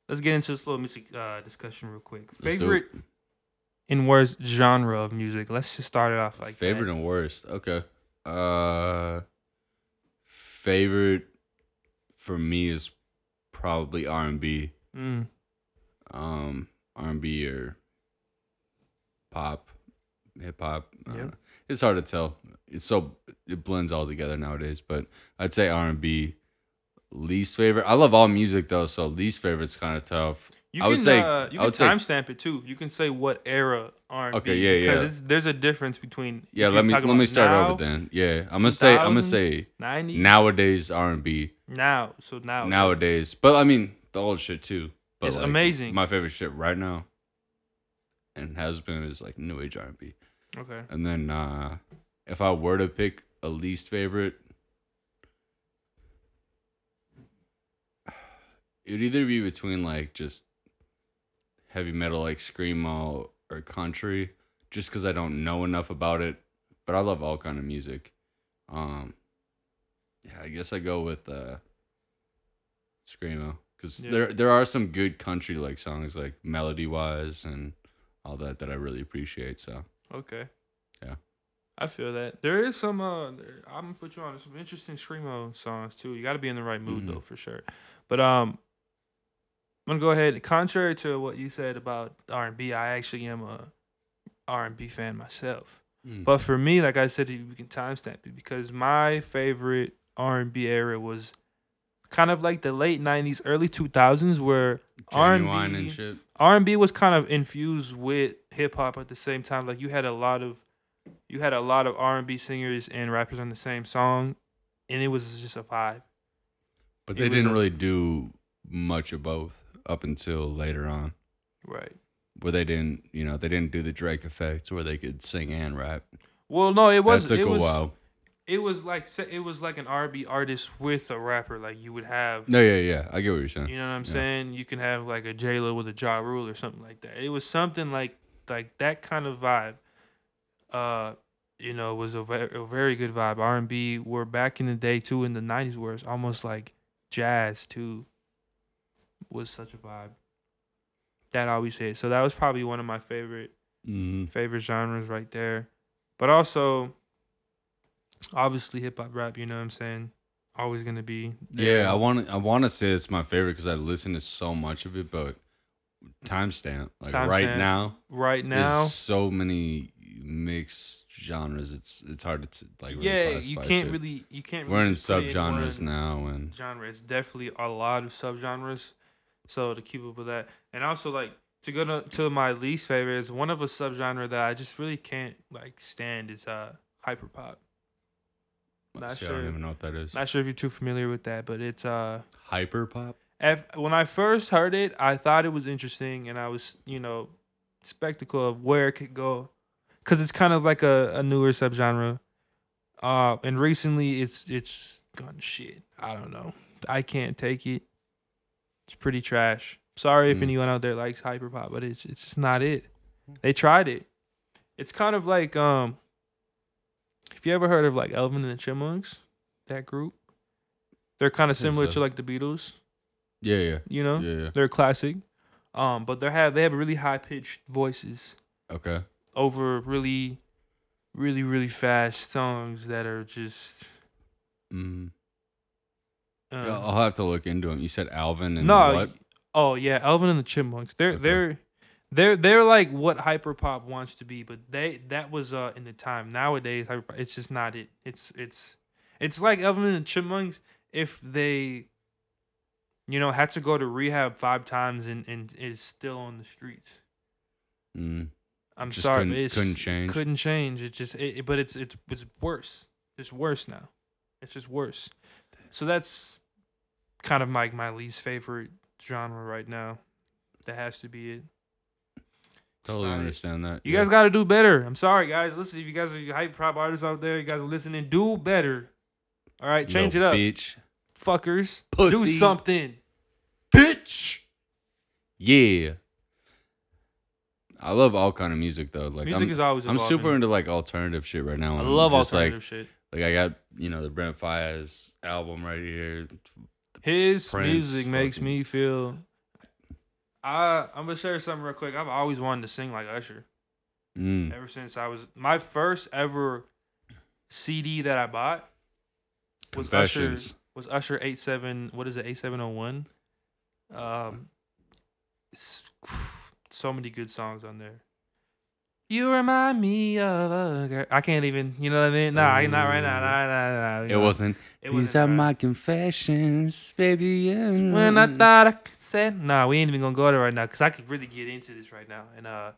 [0.07, 2.29] let's get into this little music uh, discussion real quick.
[2.33, 2.59] Let's do it.
[2.59, 2.85] Favorite
[3.89, 5.49] and worst genre of music.
[5.49, 6.91] Let's just start it off like favorite That.
[6.91, 7.45] and worst.
[7.47, 7.83] Okay.
[8.23, 9.21] Uh,
[10.25, 11.23] favorite
[12.15, 12.91] for me is
[13.51, 14.71] probably R and B.
[14.95, 15.27] Mm,
[16.11, 17.75] Um, R and B or
[19.31, 19.69] pop,
[20.41, 20.93] hip hop.
[21.09, 21.27] Uh,
[21.69, 22.37] it's hard to tell.
[22.67, 23.15] It's so
[23.47, 24.81] it blends all together nowadays.
[24.81, 25.05] But
[25.39, 26.35] I'd say R and B.
[27.11, 27.85] Least favorite.
[27.85, 30.51] I love all music though, so least favorite's kind of tough.
[30.73, 32.61] You I can would say- uh, you I can would timestamp it too.
[32.65, 34.51] You can say what era R and B.
[34.51, 35.07] Okay, yeah, because yeah.
[35.07, 36.45] It's, there's a difference between.
[36.51, 38.09] Yeah, let me let me start now, over then.
[38.11, 41.51] Yeah, I'm gonna say I'm gonna say 90s nowadays R and B.
[41.67, 42.13] now.
[42.19, 43.33] So now nowadays.
[43.33, 44.91] But I mean, the old shit too.
[45.21, 45.95] But It's like, amazing.
[45.95, 47.05] My favorite shit right now,
[48.35, 50.13] and has been, is like new age R and B.
[50.57, 50.81] Okay.
[50.89, 51.77] And then uh
[52.27, 54.35] if I were to pick a least favorite,
[58.85, 60.43] it would either be between like just
[61.67, 64.31] heavy metal like screamo or country,
[64.71, 66.41] just because I don't know enough about it.
[66.85, 68.13] But I love all kind of music.
[68.69, 69.13] Um,
[70.23, 71.57] yeah, I guess I go with uh,
[73.07, 74.11] screamo because Yeah.
[74.11, 77.73] there there are some good country like songs like melody wise and
[78.25, 79.59] all that that I really appreciate.
[79.59, 80.47] So Okay.
[81.03, 81.15] Yeah.
[81.77, 83.01] I feel that there is some.
[83.01, 86.13] Uh, there, I'm gonna put you on some interesting screamo songs too.
[86.15, 87.13] You got to be in the right mood Mhm.
[87.13, 87.61] though, for sure.
[88.07, 88.57] But um,
[89.87, 90.41] I'm gonna go ahead.
[90.41, 93.71] Contrary to what you said about R and B, I actually am a
[94.47, 95.83] R and B fan myself.
[96.07, 96.23] Mm.
[96.23, 100.53] But for me, like I said, we can timestamp it because my favorite R and
[100.53, 101.33] B era was
[102.09, 106.17] kind of like the late '90s, early 2000s, where R&B and shit.
[106.37, 109.65] R and B was kind of infused with hip hop at the same time.
[109.67, 110.63] Like you had a lot of,
[111.29, 114.35] you had a lot of R and B singers and rappers on the same song,
[114.89, 116.01] and it was just a vibe.
[117.05, 118.33] But they didn't a- really do
[118.67, 121.13] much of both up until later on,
[121.65, 121.93] Right.
[122.41, 125.53] where they didn't, you know, they didn't do the Drake effect where they could sing
[125.53, 126.03] and rap.
[126.49, 127.27] Well, no, it was.
[127.29, 127.61] that took it a was.
[127.61, 127.93] while.
[128.47, 131.57] It was like it was like an R and B artist with a rapper.
[131.57, 132.47] Like you would have.
[132.47, 133.69] No, yeah, yeah, I get what you're saying.
[133.69, 134.11] You know what I'm Yeah.
[134.11, 134.53] saying?
[134.53, 137.17] You can have like a J Lo with a Ja Rule or something like that.
[137.17, 139.75] It was something like like that kind of vibe.
[140.71, 141.13] Uh,
[141.57, 143.37] you know, was a, ve- a very good vibe.
[143.39, 146.43] R and B were back in the day too in the '90s, where it's almost
[146.43, 146.73] like
[147.09, 148.05] jazz too.
[149.31, 150.11] Was such a vibe.
[151.31, 151.93] That always say.
[151.95, 153.51] So that was probably one of my favorite
[153.87, 154.29] Mhm.
[154.29, 155.69] favorite genres right there.
[156.19, 156.93] But also,
[158.33, 159.37] obviously hip hop rap.
[159.37, 160.11] You know what I'm saying?
[160.57, 161.33] Always gonna be.
[161.51, 161.79] there.
[161.79, 162.33] Yeah, I want to.
[162.33, 165.11] I want to say it's my favorite because I listen to so much of it.
[165.11, 165.35] But
[166.25, 167.57] timestamp, like right Timestamp.
[167.57, 168.79] now, right now.
[168.81, 171.73] there's so many mixed genres.
[171.73, 172.95] It's it's hard to like.
[172.95, 173.91] Really yeah, you can't shit.
[173.91, 174.69] really you can't.
[174.69, 176.87] We're in subgenres now, and Genre.
[176.87, 178.93] It's definitely a lot of subgenres.
[179.47, 181.31] So to keep up with that, and also like
[181.63, 184.79] to go to, to my least favorite is one of a subgenre that I just
[184.79, 186.73] really can't like stand is uh
[187.05, 187.55] hyperpop.
[189.01, 190.13] Not shit, I don't even know what that is.
[190.13, 193.17] Not sure if you're too familiar with that, but it's uh Hyper pop.
[193.39, 196.99] if, when I first heard it, I thought it was interesting, and I was, you
[196.99, 197.29] know,
[197.81, 199.49] spectacle of where it could go,
[200.03, 202.19] because it's kind of like a, a newer subgenre.
[203.03, 205.81] Uh, and recently, it's it's gone shit.
[205.99, 206.53] I don't know.
[206.87, 207.83] I can't take it.
[208.87, 209.79] It's pretty trash.
[209.95, 210.43] Sorry if Mm.
[210.43, 212.85] anyone out there likes hyperpop, but it's it's just not it.
[213.41, 214.05] They tried it.
[214.77, 215.97] It's kind of like um.
[217.33, 219.19] If you ever heard of like Elvin and the Chipmunks,
[219.67, 220.13] that group,
[221.19, 221.93] they're kind of similar so.
[221.95, 222.73] to like the Beatles
[223.41, 224.49] Yeah, yeah, you know yeah, yeah.
[224.53, 225.17] they're classic
[225.73, 228.35] um but they have they have really high pitched voices
[228.71, 229.01] Okay.
[229.35, 230.37] over really
[231.13, 233.89] really really fast songs that are just
[234.73, 235.11] Mm.
[236.51, 237.79] Yeah, I'll have to look into them.
[237.79, 239.11] You said Alvin and no what?
[239.53, 241.21] oh yeah elvin and the chipmunks they're Okay.
[241.21, 241.59] they're
[242.11, 245.93] they're they're like what hyperpop wants to be but they that was uh in the
[245.93, 248.77] time nowadays hyperpop, it's just not it it's it's
[249.19, 250.59] it's like elvin and the chipmunks
[250.93, 251.85] if they
[253.07, 256.43] you know had to go to rehab five times and and is still on the
[256.45, 257.01] streets
[257.97, 258.27] Mm.
[258.75, 260.11] I'm Just sorry, couldn't- but it's couldn't change.
[260.11, 260.81] Couldn't change.
[260.83, 262.87] It just, it, it- but it's it's it's worse.
[263.17, 263.87] It's worse now.
[264.41, 265.09] It's just worse.
[265.69, 266.41] So that's
[267.23, 269.99] kind of my my least favorite genre right now.
[270.65, 271.43] That has to be it.
[272.85, 273.19] Totally not it.
[273.19, 273.81] understand that.
[273.83, 273.99] You yeah.
[273.99, 274.83] guys got to do better.
[274.83, 275.57] I'm sorry, guys.
[275.57, 278.89] Listen, if you guys are hyperpop artists out there, you guys are listening, do better.
[279.61, 280.75] All right, change Little it up, bitch.
[281.17, 281.83] fuckers.
[281.97, 282.95] Do something,
[283.73, 284.41] bitch.
[285.37, 285.93] Yeah.
[287.79, 289.07] I love all kind of music though.
[289.07, 289.85] Like Music I'm, is always.
[289.85, 291.77] I'm super into like alternative shit right now.
[291.77, 292.87] I love just, alternative like shit.
[293.13, 296.27] Like I got you know the Brent Faiyaz album right here.
[297.03, 299.17] His Prince music makes me feel.
[300.45, 301.95] I I'm gonna share something real quick.
[301.95, 303.45] I've always wanted to sing like Usher.
[304.17, 304.53] Mm.
[304.53, 306.65] Ever since I was my first ever
[307.49, 308.69] CD that I bought
[309.75, 310.35] was Usher
[310.75, 311.89] was Usher eight seven.
[311.93, 312.27] What is it?
[312.27, 313.07] Eight seven zero one.
[313.93, 314.49] Um,
[316.69, 318.01] so many good songs on there.
[319.09, 321.05] You remind me of a girl.
[321.11, 321.75] I can't even.
[321.79, 322.33] You know what I mean?
[322.33, 323.19] Nah, I not right now.
[323.19, 324.13] Nah, nah, nah.
[324.13, 324.57] It wasn't.
[324.81, 325.35] It These wasn't are right.
[325.35, 327.25] my confessions, baby.
[327.25, 327.91] Yeah.
[327.91, 330.63] When I thought I could say, nah, we ain't even gonna go there right now
[330.65, 332.71] because I could really get into this right now, and uh,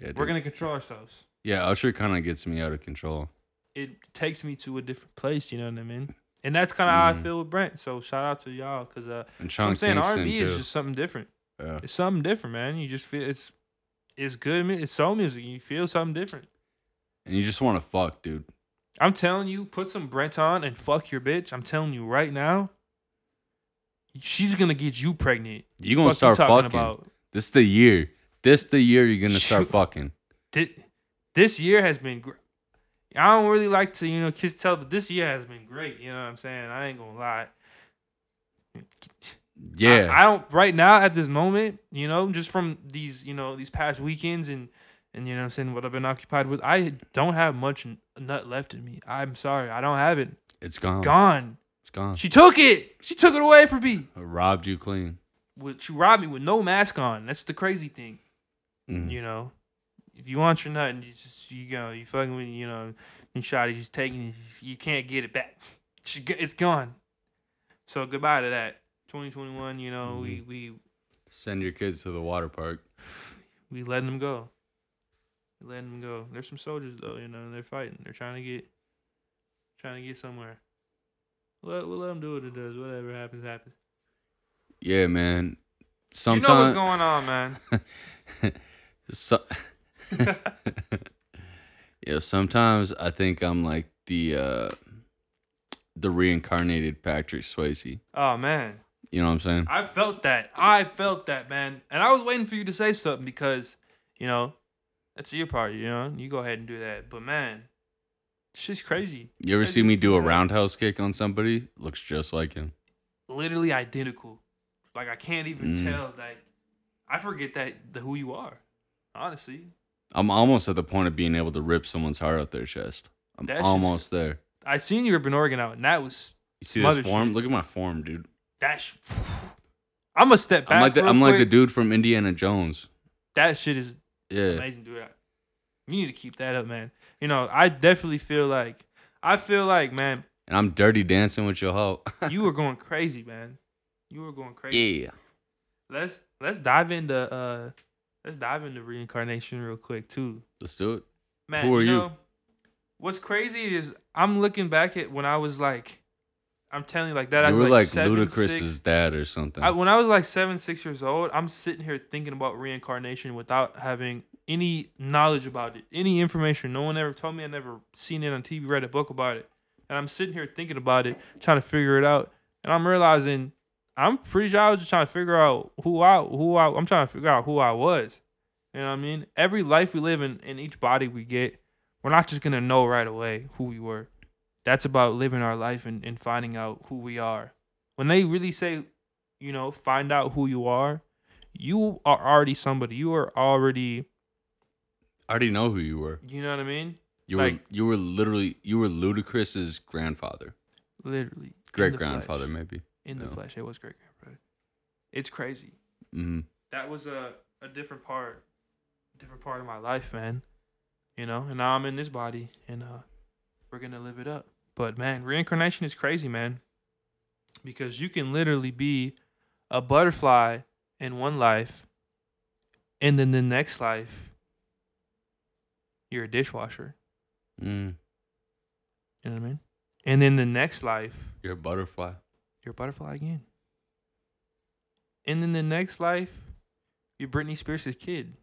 [0.00, 1.26] yeah, we're gonna control ourselves.
[1.42, 3.28] yeah, Usher kind of gets me out of control.
[3.74, 5.50] It takes me to a different place.
[5.50, 6.14] You know what I mean?
[6.44, 7.22] And that's kind of how I Mm.
[7.22, 7.78] feel with Brent.
[7.80, 10.56] So shout out to y'all because uh, And so I'm saying R and B is
[10.58, 11.28] just something different.
[11.60, 11.80] yeah.
[11.82, 12.76] It's something different, man.
[12.76, 13.50] You just feel it's
[14.16, 14.70] it's good.
[14.70, 15.44] It's soul music.
[15.44, 16.46] You feel something different.
[17.26, 18.44] And you just want to fuck, dude.
[19.00, 21.52] I'm telling you, put some Brent on and fuck your bitch.
[21.52, 22.70] I'm telling you right now,
[24.20, 25.64] she's gonna get you pregnant.
[25.80, 26.78] You gonna Fuck start talking fucking.
[26.78, 27.06] about?
[27.32, 28.10] This the year.
[28.42, 29.68] This the year you're gonna start Shoot.
[29.72, 30.12] fucking.
[30.52, 30.76] Thi-
[31.34, 32.20] This year has been.
[32.20, 32.32] Gr-
[33.16, 35.98] I don't really like to, you know, kiss tell, but this year has been great.
[36.00, 36.70] You know what I'm saying?
[36.70, 37.46] I ain't gonna lie.
[39.76, 40.08] Yeah.
[40.12, 43.56] I, I don't right now at this moment, you know, just from these, you know,
[43.56, 44.68] these past weekends and
[45.12, 47.86] and you know what I'm saying what I've been occupied with, I don't have much
[48.18, 49.00] nut left in me.
[49.06, 50.30] I'm sorry, I don't have it.
[50.60, 51.02] it's gone.
[51.02, 51.56] Gone.
[51.80, 52.16] It's gone.
[52.16, 52.96] She took it.
[53.00, 54.08] She took it away from me.
[54.16, 55.18] I robbed you clean.
[55.56, 57.26] With she robbed me with no mask on.
[57.26, 58.18] That's the crazy thing.
[58.90, 59.08] Mhm.
[59.10, 59.52] You know,
[60.16, 62.92] if you want your nut and you just you go you fucking with you know
[63.36, 65.60] and shot it, just taking it, you can't get it back.
[66.04, 66.94] She, it's gone.
[67.86, 68.80] So goodbye to that.
[69.14, 69.78] 2021.
[69.78, 70.72] You know we we
[71.28, 72.80] Send your kids to the water park.
[73.70, 74.48] we letting them go.
[75.62, 76.26] Letting them go.
[76.32, 78.00] There's some soldiers though, you know, they're fighting.
[78.02, 78.66] They're trying to get,
[79.78, 80.58] trying to get somewhere.
[81.62, 82.76] Let we'll let them do what it does.
[82.76, 83.74] Whatever happens, happens.
[84.80, 85.44] Yeah, man.
[85.44, 85.56] you know
[86.10, 86.70] what's Sometimes.
[86.72, 87.56] going on, man.
[89.10, 89.42] so,
[92.06, 94.70] yeah, sometimes I think I'm like the uh
[95.96, 98.00] the reincarnated Patrick Swayze.
[98.12, 99.66] Oh man, You know what I'm saying?
[99.68, 100.50] I felt that.
[100.56, 101.82] I felt that, man.
[101.90, 103.76] And I was waiting for you to say something because,
[104.18, 104.54] you know,
[105.16, 105.72] that's your part.
[105.74, 107.08] You know, you go ahead and do that.
[107.10, 107.62] But man,
[108.54, 109.30] shit's crazy.
[109.44, 111.68] You ever see me do a roundhouse kick on somebody?
[111.78, 112.72] Looks just like him.
[113.28, 114.40] Literally identical.
[114.94, 115.84] Like I can't even Mm.
[115.84, 116.12] tell.
[116.18, 116.38] Like
[117.08, 118.58] I forget that the who you are.
[119.14, 119.68] Honestly,
[120.14, 123.08] I'm almost at the point of being able to rip someone's heart out their chest.
[123.38, 124.40] I'm That shit's- almost there.
[124.66, 127.28] I seen you rip an organ out, and that was You see this form?
[127.28, 127.34] shit.
[127.36, 128.26] Look at my form, dude.
[128.60, 128.80] That.
[128.80, 128.94] Sh-
[130.16, 130.76] I'm gonna step back.
[130.76, 132.88] I'm like the, I'm like the dude from Indiana Jones.
[133.34, 133.96] That shit is
[134.30, 134.50] Yeah.
[134.52, 135.04] amazing, dude.
[135.88, 136.90] You need to keep that up, man.
[137.20, 138.84] You know, I definitely feel like
[139.22, 142.02] I feel like, man, And I'm dirty dancing with your hoe.
[142.30, 143.58] you were going crazy, man.
[144.10, 145.02] You were going crazy.
[145.02, 145.10] yeah.
[145.90, 147.70] Let's let's dive into uh
[148.24, 150.42] let's dive into reincarnation real quick too.
[150.60, 151.02] Let's do it.
[151.48, 151.90] Man, Who are you?
[151.92, 151.98] you?
[151.98, 152.12] Know,
[152.98, 155.98] what's crazy is I'm looking back at when I was like
[156.74, 159.62] I'm telling you like that I You were like, seven, Ludacris's dad or something.
[159.62, 163.36] I, when I was like seven, six years old, I'm sitting here thinking about reincarnation
[163.36, 166.72] without having any knowledge about it, any information.
[166.72, 167.44] No one ever told me.
[167.44, 169.48] I never seen it on TV, read a book about it,
[169.88, 172.32] and I'm sitting here thinking about it, trying to figure it out,
[172.64, 173.52] and I'm realizing
[173.96, 176.86] I'm pretty sure I was just trying to figure out who I, who I, I'm
[176.86, 178.20] trying to figure out who I was.
[178.72, 179.26] You know what I mean?
[179.36, 181.60] Every life we live in, in each body we get,
[182.02, 184.08] we're not just gonna know right away who we were.
[184.64, 187.52] That's about living our life and, and finding out who we are.
[187.96, 188.84] When they really say
[189.44, 191.02] you know, find out who you are,
[191.52, 192.96] you are already somebody.
[192.96, 194.06] You are already,
[195.28, 196.20] I already know who you were.
[196.26, 196.96] you know what I mean?
[197.26, 200.54] You were you were literally you were Ludacris's grandfather,
[201.02, 201.52] Literally.
[201.72, 202.54] great grandfather flesh.
[202.54, 202.82] maybe.
[203.04, 203.56] In the flesh.
[203.56, 204.40] It was great grandfather.
[205.12, 205.72] It's crazy.
[206.12, 206.40] hmm
[206.72, 208.44] That was a, a different part,
[209.18, 210.42] different part of my life, man.
[211.16, 213.02] You know, and now I'm in this body and uh
[213.70, 214.46] we're gonna live it up.
[214.76, 216.60] But man, reincarnation is crazy, man.
[217.64, 219.14] Because you can literally be
[219.70, 220.58] a butterfly
[221.00, 221.86] in one life
[223.00, 224.30] and then the next life
[226.10, 226.94] you're a dishwasher.
[227.60, 227.96] Mm.
[229.24, 229.58] You know what I mean?
[230.04, 232.12] And then the next life, You're a butterfly.
[232.64, 233.42] you're a butterfly again.
[235.26, 236.40] And then the next life,
[237.18, 238.34] you're Britney Spears' kid.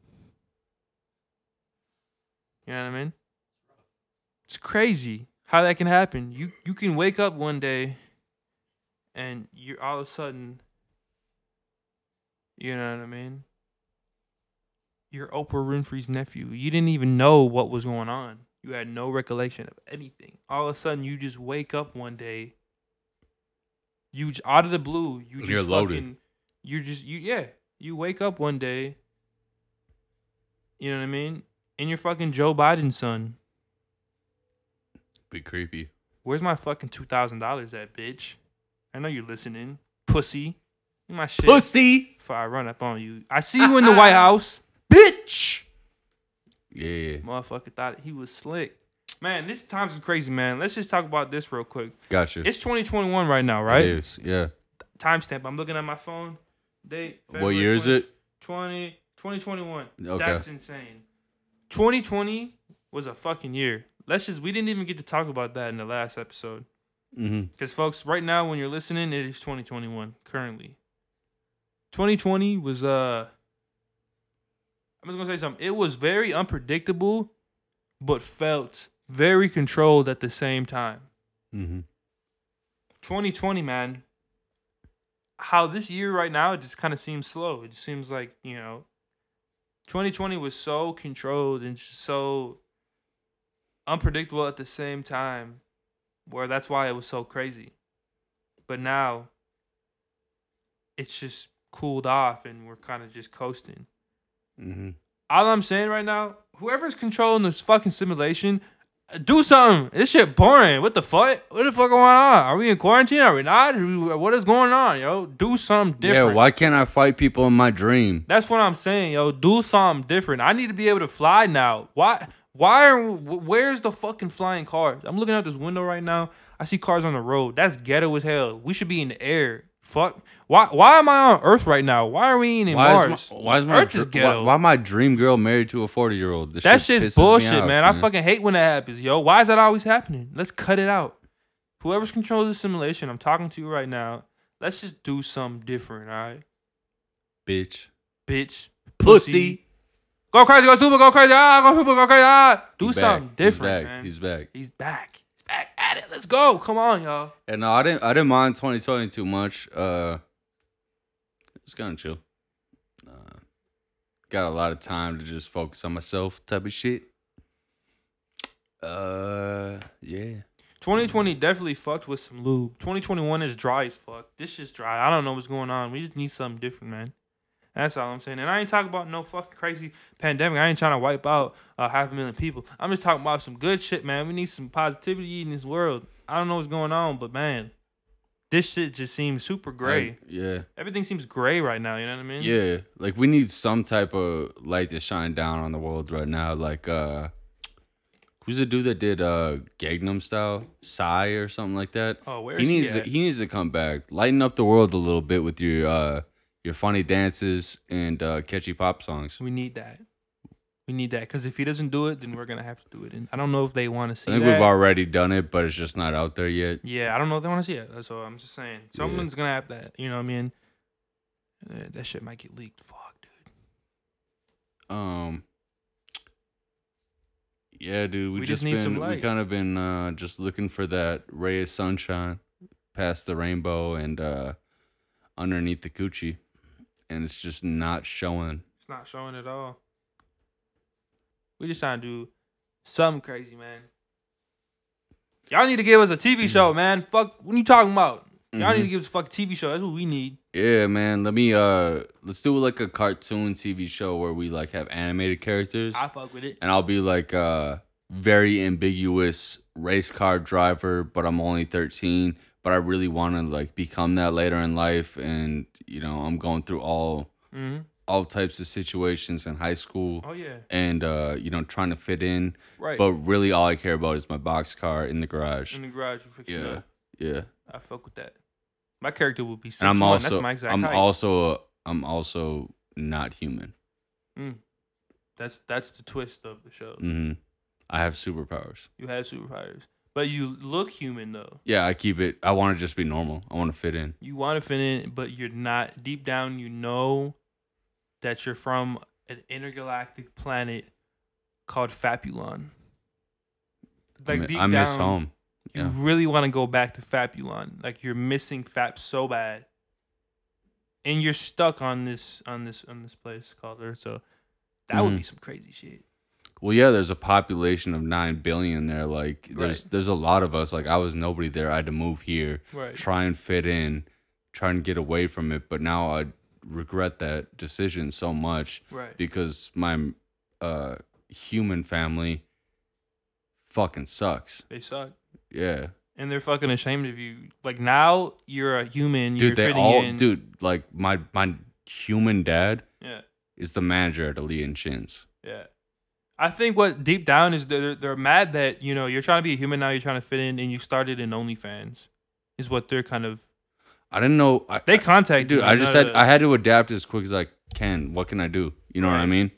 [2.66, 3.14] You know what I mean?
[4.46, 6.32] It's crazy how that can happen.
[6.32, 7.98] You you can wake up one day
[9.14, 10.62] and you're all of a sudden
[12.56, 13.44] you know what I mean?
[15.12, 16.48] You're Oprah Winfrey's nephew.
[16.52, 18.40] You didn't even know what was going on.
[18.64, 20.38] You had no recollection of anything.
[20.48, 22.54] All of a sudden, you just wake up one day.
[24.14, 26.16] You j- out of the blue, you just you're loaded.
[26.64, 27.48] you're just you yeah.
[27.78, 28.96] You wake up one day.
[30.80, 31.44] You know what I mean?
[31.78, 33.36] And you're fucking Joe Biden's son.
[35.32, 35.90] Be creepy.
[36.24, 38.36] Where's my fucking two thousand dollars at, bitch?
[38.94, 40.58] I know you're listening, pussy.
[41.08, 41.46] Give My shit.
[41.46, 42.16] Pussy.
[42.18, 45.64] Before I run up on you, I see you in the White House, bitch.
[46.70, 47.18] Yeah, yeah.
[47.20, 48.78] Motherfucker thought he was slick.
[49.22, 50.60] Man, this times is crazy, man.
[50.60, 51.92] Let's just talk about this real quick.
[52.10, 52.42] Gotcha.
[52.46, 53.86] It's 2021 right now, right?
[53.86, 54.20] is.
[54.24, 54.48] Yeah.
[54.98, 55.46] Timestamp.
[55.46, 56.38] I'm looking at my phone.
[56.88, 57.22] Date.
[57.30, 58.10] What year is it?
[58.42, 59.86] 20, 2021.
[60.08, 60.18] Okay.
[60.18, 61.04] That's insane.
[61.70, 62.56] 2020
[62.92, 63.86] was a fucking year.
[64.08, 66.66] Let's just, we didn't even get to talk about that in the last episode.
[67.18, 67.42] Mm-hmm.
[67.52, 70.78] Because, folks, right now, when you're listening, it is 2021 currently.
[71.92, 73.28] 2020 was, uh,
[75.04, 75.66] I'm just going to say something.
[75.66, 77.34] It was very unpredictable,
[78.00, 81.02] but felt very controlled at the same time.
[81.54, 81.82] Mm-hmm.
[83.02, 84.04] 2020, man,
[85.38, 87.64] how this year right now, it just kind of seems slow.
[87.64, 88.86] It just seems like, you know,
[89.88, 92.60] 2020 was so controlled and just so
[93.88, 95.62] unpredictable at the same time,
[96.30, 97.74] where that's why it was so crazy.
[98.68, 99.30] But now,
[100.98, 103.86] it's just cooled off and we're kind of just coasting.
[104.60, 104.90] Mm-hmm.
[105.30, 108.62] All I'm saying right now, whoever's controlling this fucking simulation,
[109.14, 109.98] uh, do something.
[109.98, 110.82] This shit boring.
[110.82, 111.42] What the fuck?
[111.50, 112.46] What the fuck going on?
[112.46, 113.22] Are we in quarantine?
[113.22, 113.76] Are we not?
[114.20, 115.26] What is going on, yo?
[115.26, 116.30] Do something different.
[116.30, 116.34] Yeah.
[116.36, 118.26] Why can't I fight people in my dream?
[118.28, 119.32] That's what I'm saying, yo.
[119.32, 120.42] Do something different.
[120.42, 121.90] I need to be able to fly now.
[121.94, 122.28] Why?
[122.54, 123.02] Why are?
[123.12, 125.02] Where's the fucking flying cars?
[125.06, 126.32] I'm looking out this window right now.
[126.60, 127.56] I see cars on the road.
[127.56, 128.60] That's ghetto as hell.
[128.60, 129.66] We should be in the air.
[129.82, 130.22] Fuck.
[130.48, 130.68] Why?
[130.68, 132.06] Why am I on Earth right now?
[132.08, 133.24] Why are we in Why Mars?
[133.24, 134.44] is my, why is my Earth is dr- why, ghetto.
[134.44, 136.54] why my dream girl married to a 40 year old?
[136.54, 137.84] That shit shit's bullshit, man.
[137.84, 139.20] I fucking hate when that happens, yo.
[139.20, 140.30] Why is that always happening?
[140.36, 141.18] Let's cut it out.
[141.82, 144.26] Whoever's controlling the simulation, I'm talking to you right now.
[144.60, 146.44] Let's just do something different, all right?
[147.50, 147.88] bitch.
[148.28, 148.70] Bitch.
[149.00, 149.66] Pussy.
[150.32, 152.66] Go crazy, go super, go crazy, ah, go super, go crazy, ah.
[152.78, 153.36] Do He's something back.
[153.36, 153.84] different, He's back.
[153.84, 154.06] man.
[154.06, 154.50] He's back.
[154.54, 155.16] He's back.
[155.34, 156.06] He's back at it.
[156.10, 156.58] Let's go.
[156.58, 157.34] Come on, y'all.
[157.48, 158.02] And no, I didn't.
[158.04, 159.68] I didn't mind 2020 too much.
[159.76, 160.20] Uh,
[161.64, 162.18] it's kind of chill.
[163.06, 163.40] Uh,
[164.30, 167.04] got a lot of time to just focus on myself, type of shit.
[168.82, 170.36] Uh, yeah.
[170.80, 172.72] 2020 definitely fucked with some lube.
[172.80, 174.28] 2021 is dry as fuck.
[174.38, 175.06] This shit's dry.
[175.06, 175.92] I don't know what's going on.
[175.92, 177.14] We just need something different, man.
[177.76, 178.40] That's all I'm saying.
[178.40, 180.60] And I ain't talking about no fucking crazy pandemic.
[180.60, 182.66] I ain't trying to wipe out uh, half a million people.
[182.80, 184.28] I'm just talking about some good shit, man.
[184.28, 186.06] We need some positivity in this world.
[186.28, 187.72] I don't know what's going on, but man,
[188.50, 190.10] this shit just seems super gray.
[190.10, 190.60] Like, yeah.
[190.78, 191.96] Everything seems gray right now.
[191.96, 192.42] You know what I mean?
[192.42, 192.78] Yeah.
[192.98, 196.54] Like we need some type of light to shine down on the world right now.
[196.54, 197.30] Like uh,
[198.46, 200.66] who's the dude that did uh Gangnam Style?
[200.82, 202.18] Psy or something like that.
[202.28, 204.66] Oh, where he is he needs to, he needs to come back, lighten up the
[204.66, 206.22] world a little bit with your uh
[206.64, 209.40] your funny dances and uh catchy pop songs.
[209.40, 210.00] We need that.
[210.88, 213.04] We need that because if he doesn't do it, then we're gonna have to do
[213.06, 213.14] it.
[213.14, 214.52] And I don't know if they want to see I think that.
[214.54, 216.80] we've already done it, but it's just not out there yet.
[216.84, 217.90] Yeah, I don't know if they want to see it.
[217.94, 218.82] That's all I'm just saying.
[218.90, 219.94] Someone's gonna have that.
[219.98, 220.52] You know what I mean?
[221.70, 222.82] Uh, that shit might get leaked.
[222.84, 224.98] Fuck, dude.
[224.98, 225.44] Um.
[227.80, 229.22] Yeah, dude, we, We just, just need been some we light.
[229.24, 232.40] kind of been uh just looking for that ray of sunshine
[232.94, 234.54] past the rainbow and uh
[235.38, 236.38] underneath the coochie,
[237.12, 238.62] and it's just not showing.
[238.80, 239.78] It's not showing at all.
[241.60, 242.30] We just trying to do
[242.86, 243.82] something crazy, man.
[245.50, 247.06] Y'all need to give us a TV show, man.
[247.12, 248.26] Fuck, what are you talking about?
[248.54, 248.84] Y'all need Mhm.
[248.84, 249.70] to give us a fucking TV show.
[249.70, 250.38] That's what we need.
[250.54, 251.24] Yeah, man.
[251.24, 255.40] Let me uh let's do like a cartoon TV show where we like have animated
[255.42, 255.94] characters.
[255.96, 256.58] I fuck with it.
[256.62, 262.38] and I'll be like a very ambiguous race car driver, but I'm only 13.
[262.64, 266.38] But I really want to like become that later in life, and you know I'm
[266.38, 271.36] going through all hmm all types of situations in high school, Oh yeah, and uh,
[271.40, 272.56] you know trying to fit in.
[272.78, 272.98] right.
[272.98, 275.76] But really, all I care about is my box car in the garage.
[275.76, 276.88] in the garage, we fix it Yeah, up.
[277.20, 277.42] yeah.
[277.72, 278.34] I fuck with that.
[279.02, 280.96] My character would be six And I'm also That's my exact I'm height.
[280.96, 283.74] also uh, I'm also not human.
[285.38, 286.96] that's that's the twist of the show.
[287.00, 287.34] hmm
[287.90, 288.88] I have superpowers.
[288.98, 291.60] You have superpowers, but you look human though.
[291.64, 292.38] Yeah, I keep it.
[292.44, 293.44] I want to just be normal.
[293.50, 294.14] I want to fit in.
[294.20, 296.04] You want to fit in, but you're not.
[296.04, 297.36] Deep down, you know
[298.22, 300.86] that you're from an intergalactic planet
[301.68, 302.72] called Fapulon.
[304.28, 305.32] I, mi- deep I miss down, home.
[305.74, 307.80] You really want to go back to Fapulon.
[307.84, 309.66] Like you're missing Fap so bad,
[311.06, 314.00] and you're stuck on this on this on this place called Earth.
[314.00, 314.22] So
[314.90, 315.18] that would Mhm.
[315.18, 316.04] be some crazy shit.
[316.62, 319.06] Well, yeah, there's a population of nine billion there.
[319.08, 319.92] Like, there's Right.
[319.92, 320.72] there's a lot of us.
[320.72, 321.72] Like, I was nobody there.
[321.72, 322.96] I had to move here, Right.
[322.96, 324.06] try and fit in,
[324.54, 325.68] try and get away from it.
[325.70, 326.28] But now I
[326.64, 329.18] regret that decision so much Right.
[329.18, 330.12] because my
[330.62, 330.98] uh
[331.30, 332.44] human family
[333.70, 334.64] fucking sucks.
[334.70, 335.12] They suck.
[335.50, 337.50] Yeah, And they're fucking ashamed of you.
[337.64, 340.18] Like now you're a human, you're dude, they all, in.
[340.18, 341.56] dude, like my my
[341.88, 343.22] human dad Yeah.
[343.58, 345.26] is the manager at Leeann Chin's.
[345.44, 345.64] Yeah.
[346.42, 349.44] I think what deep down is they're they're mad that, you know, you're trying to
[349.44, 352.08] be a human now, you're trying to fit in and you started in OnlyFans.
[352.58, 353.42] Is what they're kind of
[354.12, 354.66] I didn't know.
[354.68, 355.64] I, they contact dude, you.
[355.64, 358.14] I just had that I had to adapt as quick as I can.
[358.14, 358.74] What can I do?
[358.92, 359.52] You know what I mean?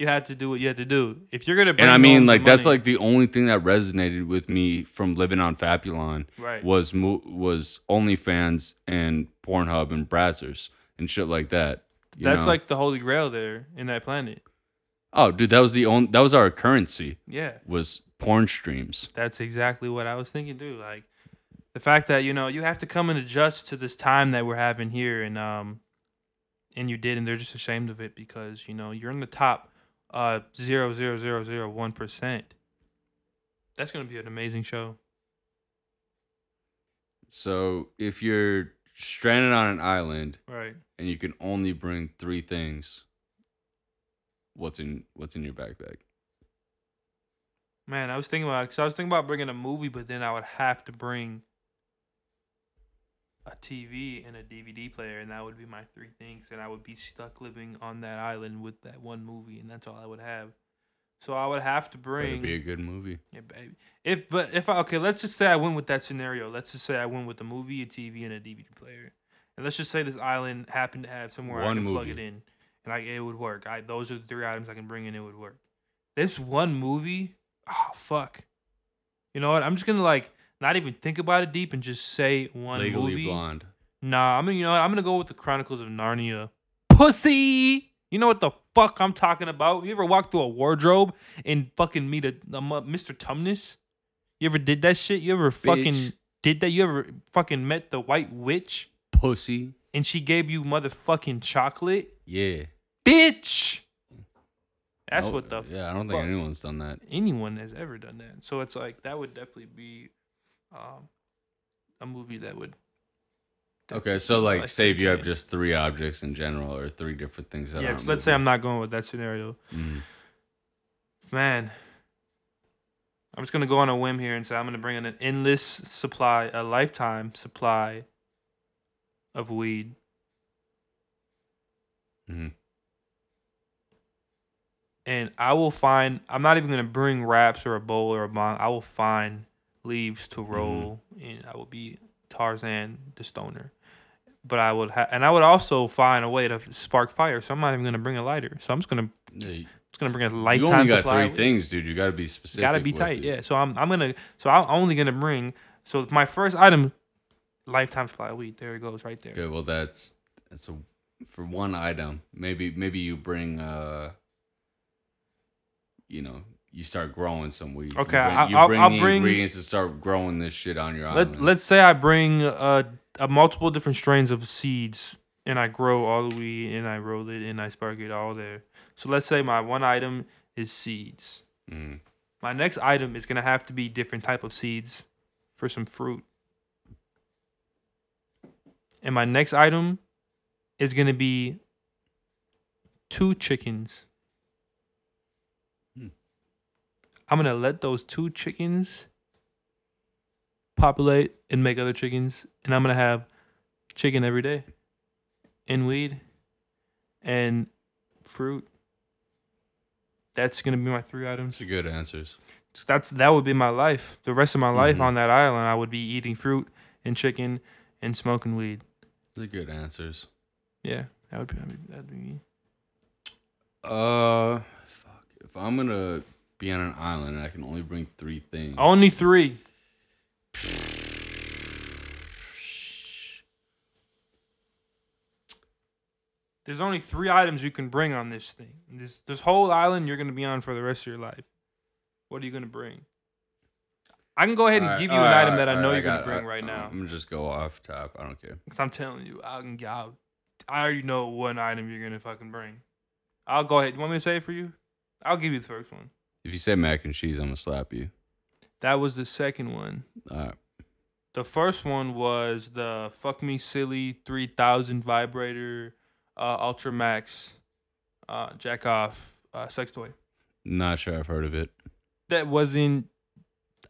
[0.00, 1.18] you had to do what you had to do.
[1.30, 3.62] If you're gonna bring And I mean, like that's money- like the only thing that
[3.62, 6.64] resonated with me from living on Fapulon right.
[6.64, 11.84] was was OnlyFans and Pornhub and Brazzers and shit like that.
[12.16, 12.52] you That's know?
[12.52, 14.42] like the holy grail there in that planet.
[15.12, 17.54] Oh, dude, that was the only that was our currency Yeah.
[17.66, 19.08] was porn streams.
[19.14, 20.76] That's exactly what I was thinking too.
[20.76, 21.04] Like
[21.72, 24.44] the fact that you know you have to come and adjust to this time that
[24.46, 25.80] we're having here, and um,
[26.76, 29.26] and you did, and they're just ashamed of it because you know you're in the
[29.26, 29.68] top
[30.12, 32.54] uh zero zero zero zero one percent.
[33.76, 34.96] That's gonna be an amazing show.
[37.28, 40.74] So if you're stranded on an island Right.
[40.98, 43.04] and you can only bring three things,
[44.54, 45.96] what's in what's in your backpack?
[47.86, 50.06] Man, I was thinking about it because I was thinking about bringing a movie, but
[50.06, 51.42] then I would have to bring
[53.46, 56.68] a TV and a DVD player, and that would be my three things, and I
[56.68, 60.06] would be stuck living on that island with that one movie, and that's all I
[60.06, 60.50] would have.
[61.20, 62.40] So I would have to bring.
[62.40, 63.18] be a good movie.
[63.32, 63.74] Yeah, baby.
[64.04, 66.48] If but if I okay, let's just say I went with that scenario.
[66.48, 69.12] Let's just say I went with a movie, a TV, and a DVD player.
[69.56, 72.18] And let's just say this island happened to have somewhere I One can plug it
[72.18, 72.42] in,
[72.84, 73.66] and I it would work.
[73.66, 75.14] I those are the three items I can bring in.
[75.14, 75.56] It would work.
[76.16, 77.34] This one movie,
[77.68, 78.40] oh fuck.
[79.34, 79.62] You know what?
[79.62, 83.12] I'm just gonna like not even think about it deep and just say one Legally
[83.12, 83.24] movie.
[83.26, 83.64] Blonde.
[84.02, 84.80] Nah, I mean you know what?
[84.80, 86.50] I'm gonna go with the Chronicles of Narnia.
[86.88, 87.86] Pussy.
[88.10, 89.84] You know what the fuck I'm talking about?
[89.84, 91.14] You ever walk through a wardrobe
[91.44, 93.16] and fucking meet a, a Mr.
[93.16, 93.76] Tumnus?
[94.40, 95.20] You ever did that shit?
[95.20, 96.12] You ever fucking Bitch.
[96.42, 96.70] did that?
[96.70, 99.74] You ever fucking met the White Witch Pussy.
[99.94, 102.16] and she gave you motherfucking chocolate?
[102.30, 102.66] Yeah.
[103.04, 103.82] Bitch.
[105.10, 107.00] That's No- what the Yeah, I don't fuck think anyone's done that.
[107.10, 108.44] anyone has ever done that.
[108.44, 110.10] So it's like that would definitely be
[110.72, 111.08] um,
[112.00, 112.74] a movie that would.
[113.90, 117.50] Okay, so like, say if you have just three objects in general, or three different
[117.50, 117.72] things.
[117.72, 117.88] That yeah.
[117.88, 118.52] aren't Let's say I'm moving.
[118.52, 119.56] not going with that scenario.
[119.72, 120.02] Mhm.
[121.32, 121.72] Man,
[123.34, 125.16] I'm just gonna go on a whim here and say I'm gonna bring in an
[125.20, 128.04] endless supply, a lifetime supply
[129.34, 129.96] of weed.
[132.30, 132.52] Mhm.
[135.06, 136.20] And I will find.
[136.28, 138.56] I'm not even gonna bring wraps or a bowl or a bong.
[138.60, 139.46] I will find
[139.82, 143.72] leaves to roll, and I will be Tarzan the stoner.
[144.44, 147.40] But I would, ha- and I would also find a way to spark fire.
[147.40, 148.56] So I'm not even gonna bring a lighter.
[148.60, 149.48] So I'm just gonna, Yeah,
[149.90, 150.64] just gonna bring a lifetime supply.
[150.68, 151.26] you only got supply.
[151.26, 151.86] three things, dude.
[151.86, 152.60] You got to be specific.
[152.62, 153.24] Gotta be tight, it.
[153.24, 153.40] yeah.
[153.40, 156.92] So I'm I'm gonna so I'm only gonna bring so my first item,
[157.66, 158.58] lifetime supply of weed.
[158.58, 159.32] There it goes, right there.
[159.32, 160.14] Okay, well that's
[160.50, 160.74] that's a
[161.26, 162.22] for one item.
[162.32, 164.10] Maybe maybe you bring uh,
[166.08, 167.94] you know, you start growing some weed.
[167.94, 170.76] You Okay, bring, I- you I'll- bring I'll bring- ingredients to start growing this shit
[170.78, 171.36] on your island.
[171.36, 172.82] Let Let's say I bring uh,
[173.18, 177.28] a multiple different strains of seeds and I grow all the weed and I roll
[177.28, 178.64] it and I spark it all there.
[178.94, 180.26] So let's say my one item
[180.56, 181.44] is seeds.
[181.70, 182.00] Mhm.
[182.42, 185.04] My next item is gonna have to be different type of seeds
[185.56, 186.24] for some fruit.
[189.02, 189.98] And my next item
[190.80, 191.60] is gonna be
[193.08, 194.06] two chickens.
[195.96, 196.08] Hmm.
[197.28, 199.06] I'm gonna let those two chickens
[200.76, 203.26] populate and make other chickens, and I'm gonna have
[203.94, 204.64] chicken every day,
[205.68, 206.20] and weed,
[207.22, 207.66] and
[208.24, 208.66] fruit.
[210.34, 211.60] That's gonna be my three items.
[211.60, 212.38] Are good answers.
[212.72, 214.18] So that's that would be my life.
[214.22, 215.00] The rest of my life Mhm.
[215.02, 216.68] on that island, I would be eating fruit
[217.04, 217.60] and chicken
[218.00, 218.82] and smoking weed.
[219.34, 220.28] Those are good answers.
[220.82, 222.40] Yeah, that would be that'd be, me.
[223.84, 225.24] Uh, fuck.
[225.44, 226.22] If I'm gonna
[226.58, 228.76] be on an island and I can only bring three things.
[228.78, 229.58] Only three.
[236.64, 238.72] There's only three items you can bring on this thing.
[238.90, 241.44] This this whole island you're gonna be on for the rest of your life.
[242.28, 243.00] What are you gonna bring?
[244.36, 246.02] I can go ahead and Alright, give you an alright, item that I know you're
[246.02, 246.46] gonna bring it.
[246.46, 246.84] right Uh, now.
[246.90, 248.16] I'm gonna just go off top.
[248.18, 248.58] I don't care.
[248.68, 249.78] Cause I'm telling you, I can.
[249.86, 250.16] I'll,
[250.70, 252.76] I already know one item you're gonna fucking bring.
[253.46, 253.94] I'll go ahead.
[253.94, 254.72] You want me to say it for you?
[255.24, 256.10] I'll give you the first one.
[256.44, 258.10] If you say mac and cheese, I'm gonna slap you.
[258.80, 260.04] That was the second one.
[260.30, 260.54] All right.
[261.34, 265.94] The first one was the fuck me silly 3000 vibrator
[266.36, 267.54] uh, Ultra Max
[268.28, 270.10] uh, jack off uh, sex toy.
[270.64, 271.70] Not sure I've heard of it.
[272.28, 273.08] That wasn't.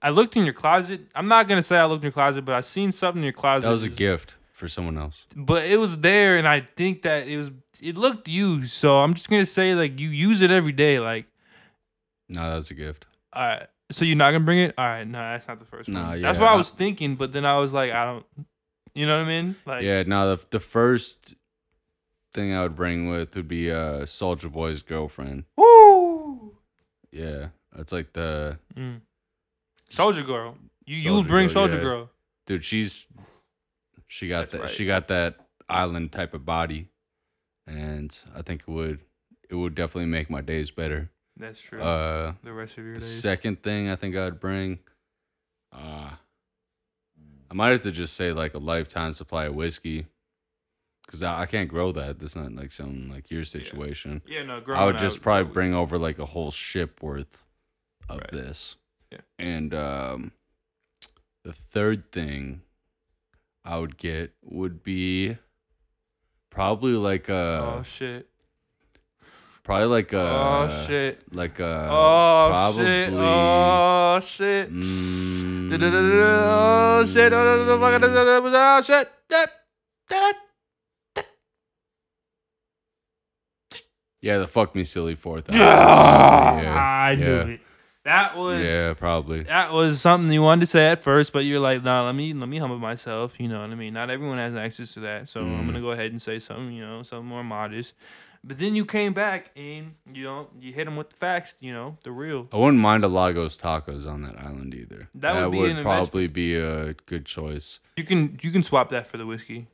[0.03, 1.03] I looked in your closet.
[1.15, 3.33] I'm not gonna say I looked in your closet, but I seen something in your
[3.35, 3.67] closet.
[3.67, 5.27] That was a gift for someone else.
[5.35, 7.51] But it was there, and I think that it was.
[7.83, 11.01] It looked used, so I'm just gonna say like you use it every day.
[11.01, 11.27] Like,
[12.29, 13.07] No, that was a gift.
[13.33, 13.67] all right.
[13.91, 14.75] So you're not gonna bring it?
[14.79, 15.05] All right.
[15.07, 16.21] No, that's not the first Nah, one.
[16.21, 18.25] That's yeah, what I I- was thinking, but then I was like, I don't.
[18.95, 19.57] You know what I mean?
[19.67, 21.35] Like, yeah, no, the the first
[22.35, 25.45] thing I would bring with would be uh Soldier Boy's girlfriend.
[25.57, 26.57] Woo.
[27.11, 27.49] Yeah.
[27.75, 29.01] That's like the Mm.
[29.89, 30.57] Soldier Girl.
[30.87, 31.83] You you bring Soldier yeah.
[31.83, 32.11] Girl.
[32.47, 33.07] dude, she's
[34.13, 34.71] she got That's that right.
[34.71, 35.37] she got that
[35.69, 36.89] island type of body.
[37.67, 38.99] And I think it would
[39.49, 41.11] it would definitely make my days better.
[41.37, 41.81] That's true.
[41.81, 43.21] Uh the rest of your The days.
[43.21, 44.81] second thing I think I'd bring,
[45.73, 46.11] uh,
[47.51, 50.07] I might have to just say like a lifetime supply of whiskey,
[51.07, 52.19] because I, I can't grow that.
[52.19, 54.23] That's not like something like your situation.
[54.27, 54.61] yeah, no.
[54.75, 57.47] I would just up, probably bring over like a whole ship worth
[58.09, 58.31] of Right.
[58.33, 58.77] this.
[59.13, 59.21] Yeah.
[59.39, 60.33] And um,
[61.45, 62.63] the third thing
[63.65, 65.37] I would get would be
[66.51, 68.29] probably like a Oh shit.
[69.63, 71.21] probably like a oh shit.
[71.33, 73.11] like a Oh shit.
[73.13, 74.73] probably Oh shit.
[74.73, 77.33] mm, Oh shit.
[77.33, 79.09] Oh oh shit.
[84.23, 85.47] Yeah, the fuck me silly fourth.
[85.51, 87.47] Ah, yeah, I knew yeah.
[87.47, 87.61] it.
[88.11, 89.45] That was Yeah, probably.
[89.45, 92.35] that was something you wanted to say at first, but you're like, nah, let me
[92.35, 93.39] let me humble myself.
[93.39, 93.95] You know what I mean?
[93.95, 95.67] Not everyone has access to that, so I'm Mm.
[95.67, 97.95] gonna go ahead and say something, you know, something more modest.
[98.43, 101.73] But then you came back and you know you hit them with the facts, you
[101.73, 102.49] know, the real.
[102.53, 105.09] I wouldn't mind a Lagos tacos on that island either.
[105.15, 105.85] That would be an investment.
[106.11, 107.79] probably be a good choice.
[107.97, 109.69] You can you can swap that for the whiskey.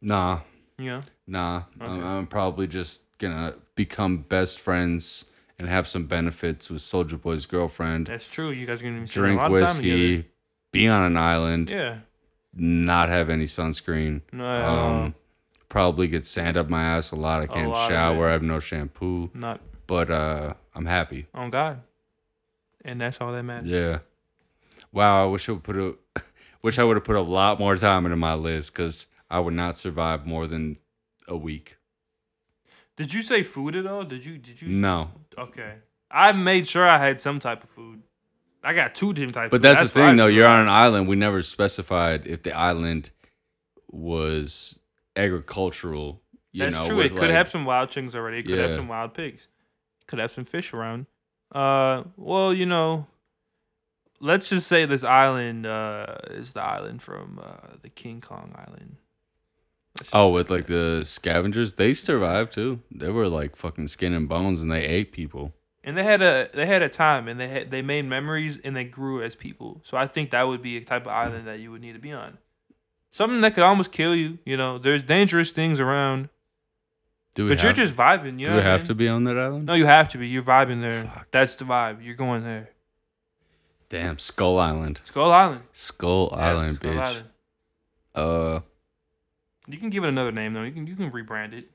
[0.00, 0.40] Nah,
[0.78, 1.62] know, nah.
[1.80, 5.24] I'm, I'm probably just gonna become best friends
[5.58, 8.06] and have some benefits with Soldier Boy's girlfriend.
[8.08, 8.50] that's true.
[8.50, 10.28] You guys are gonna be Drink a lot of time whiskey,
[10.72, 11.98] be on an island, Yeah.
[12.54, 14.22] not have any sunscreen.
[14.32, 15.14] No, Um,
[15.68, 17.40] probably get sand up my ass a lot.
[17.42, 18.28] I can't lot shower.
[18.28, 21.26] I have no shampoo, not but uh, I'm happy.
[21.34, 21.82] on God.
[22.84, 23.68] And that's all that matters.
[23.70, 23.98] Yeah.
[24.92, 25.24] Wow.
[25.24, 25.94] I wish I would put a,
[26.62, 29.54] wish I would have put a lot more time into my list because I would
[29.54, 30.76] not survive more than
[31.28, 31.76] a week.
[32.96, 34.04] Did you say food at all?
[34.04, 35.74] Did you did you No, Okay.
[36.10, 38.02] I made sure I had some type of food.
[38.62, 39.50] I got two different types.
[39.50, 40.26] but that's, the thing though.
[40.26, 41.06] You're on an island.
[41.08, 43.10] We never specified if the island
[43.90, 44.78] was
[45.16, 46.22] agricultural.
[46.52, 47.00] You That's know, true.
[47.00, 48.38] It could like- have some wild chickens already.
[48.38, 49.48] It could have some wild pigs.
[50.00, 51.06] It could have some fish around.
[51.52, 53.06] Uh, well, you know,
[54.20, 58.96] let's just say this island uh is the island from uh the King Kong Island.
[60.12, 62.80] Oh, with like the scavengers, they survived too.
[62.90, 65.52] They were like fucking skin and bones, and they ate people.
[65.84, 68.74] and they had a they had a time and they had they made memories and
[68.74, 69.80] they grew as people.
[69.84, 72.00] So I think that would be a type of island that you would need to
[72.00, 72.38] be on.
[73.10, 74.38] Something that could almost kill you.
[74.44, 76.28] You know, there's dangerous things around,
[77.36, 78.40] Do we but have, you're just vibing.
[78.40, 78.86] You do know, we I have mean?
[78.88, 79.66] to be on that island?
[79.66, 80.26] No, you have to be.
[80.26, 81.04] You're vibing there.
[81.04, 81.28] Fuck.
[81.30, 82.04] That's the vibe.
[82.04, 82.70] You're going there.
[83.90, 85.00] Damn, Skull Island.
[85.04, 85.60] Skull Island.
[85.70, 86.98] Skull Yeah, Island, Skull bitch.
[86.98, 87.26] Island.
[88.16, 88.60] Uh,
[89.66, 90.62] You can give it another name though.
[90.62, 91.70] You can you can rebrand it.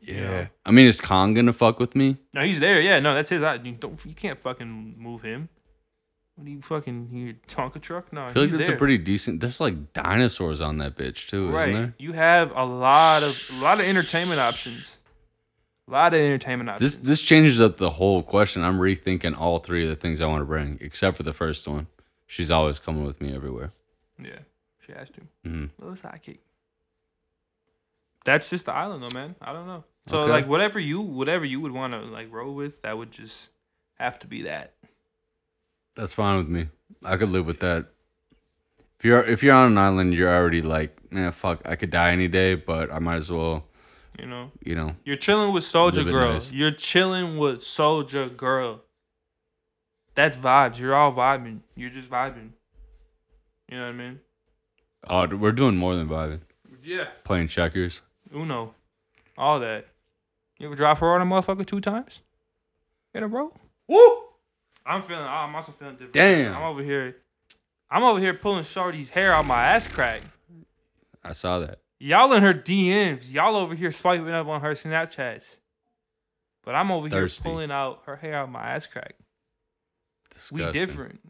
[0.00, 0.16] yeah.
[0.16, 0.46] Yeah.
[0.66, 2.16] I mean, is Kong gonna fuck with me?
[2.34, 2.80] No, he's there.
[2.80, 3.42] Yeah, no, that's his.
[3.42, 3.66] island.
[3.66, 4.04] You don't.
[4.04, 5.48] You can't fucking move him.
[6.34, 7.08] What are you fucking?
[7.12, 8.12] You Tonka truck?
[8.12, 8.76] No, I feel like that's there.
[8.76, 9.40] a pretty decent.
[9.40, 11.68] There's like dinosaurs on that bitch too, right.
[11.68, 11.94] isn't there?
[11.98, 15.00] You have a lot of a lot of entertainment options.
[15.88, 16.96] A lot of entertainment options.
[16.96, 18.62] This this changes up the whole question.
[18.62, 21.66] I'm rethinking all three of the things I want to bring, except for the first
[21.66, 21.86] one.
[22.26, 23.72] She's always coming with me everywhere.
[24.22, 24.40] yeah,
[24.78, 25.20] she has to.
[25.46, 25.66] Mm-hmm.
[25.84, 26.38] Little sidekick.
[28.28, 29.34] That's just the island though, man.
[29.40, 29.84] I don't know.
[30.06, 30.32] So Okay.
[30.32, 33.48] like whatever you whatever you would want to like roll with, that would just
[33.94, 34.74] have to be that.
[35.96, 36.68] That's fine with me.
[37.02, 37.86] I could live with that.
[38.98, 42.12] If you're if you're on an island, you're already like, man, fuck, I could die
[42.12, 43.64] any day, but I might as well,
[44.18, 44.94] You know, you know.
[45.04, 46.32] you're chilling with Soldier Girl.
[46.34, 46.52] nice.
[46.52, 48.82] You're chilling with Soldier Girl.
[50.14, 50.78] That's vibes.
[50.80, 51.60] You're all vibing.
[51.76, 52.50] You're just vibing.
[53.70, 54.20] You know what I mean?
[55.08, 56.40] Oh, we're doing more than vibing.
[56.82, 57.06] Yeah.
[57.24, 58.02] Playing checkers.
[58.34, 58.74] Uno.
[59.36, 59.86] All that.
[60.58, 62.20] You ever drive for on a motherfucker two times?
[63.14, 63.52] In a row?
[63.86, 64.22] Woo!
[64.84, 66.14] I'm feeling I'm also feeling different.
[66.14, 66.54] Damn.
[66.54, 67.16] I'm over here.
[67.90, 70.22] I'm over here pulling Shorty's hair out my ass crack.
[71.22, 71.80] I saw that.
[71.98, 73.32] Y'all in her DMs.
[73.32, 75.58] Y'all over here swiping up on her Snapchats.
[76.64, 77.42] But I'm over Thirsty.
[77.42, 79.14] here pulling out her hair out my ass crack.
[80.52, 81.20] We different.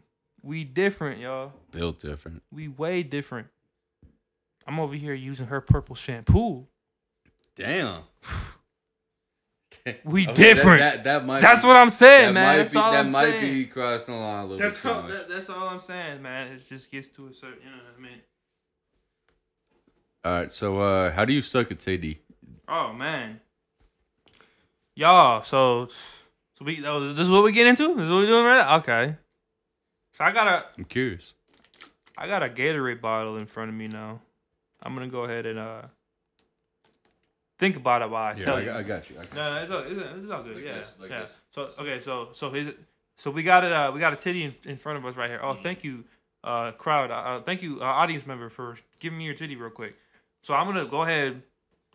[0.41, 1.53] We different, y'all.
[1.71, 2.43] Built different.
[2.51, 3.47] We way different.
[4.67, 6.67] I'm over here using her purple shampoo.
[7.59, 8.03] Damn.
[10.05, 10.79] We Okay, different.
[10.79, 12.57] That, that, that might That's be, what I'm saying, that man.
[12.57, 13.53] That's be, all that I'm might saying.
[13.53, 15.01] be crossing the line a little That's bit all.
[15.03, 16.53] That, that's all I'm saying, man.
[16.53, 17.59] It just gets to a certain.
[17.63, 18.21] You know what I mean?
[20.23, 20.51] All right.
[20.51, 22.17] So, uh, how do you suck at TD?
[22.67, 23.41] Oh man,
[24.95, 25.41] y'all.
[25.41, 26.85] So, so we.
[26.85, 27.95] Oh, this is what we get into.
[27.95, 28.77] This is what we're doing right now.
[28.77, 29.15] Okay.
[30.13, 31.33] So I got a, I'm curious.
[32.17, 34.21] I got a Gatorade bottle in front of me now.
[34.83, 35.81] I'm gonna go ahead and uh
[37.59, 38.65] think about it while I Here, tell I, you.
[38.65, 39.15] got, I got you.
[39.19, 40.55] I got No, no, it's all, it's, it's all good.
[40.55, 41.19] Like yeah, this, like yeah.
[41.21, 41.37] this.
[41.51, 42.73] So okay, so so his,
[43.17, 43.71] so we got it.
[43.71, 45.39] Uh, we got a titty in, in front of us right here.
[45.43, 46.05] Oh, thank you,
[46.43, 47.11] uh, crowd.
[47.11, 49.95] Uh, Uh, thank you, uh, audience member, for giving me your titty real quick.
[50.41, 51.43] So I'm gonna go ahead,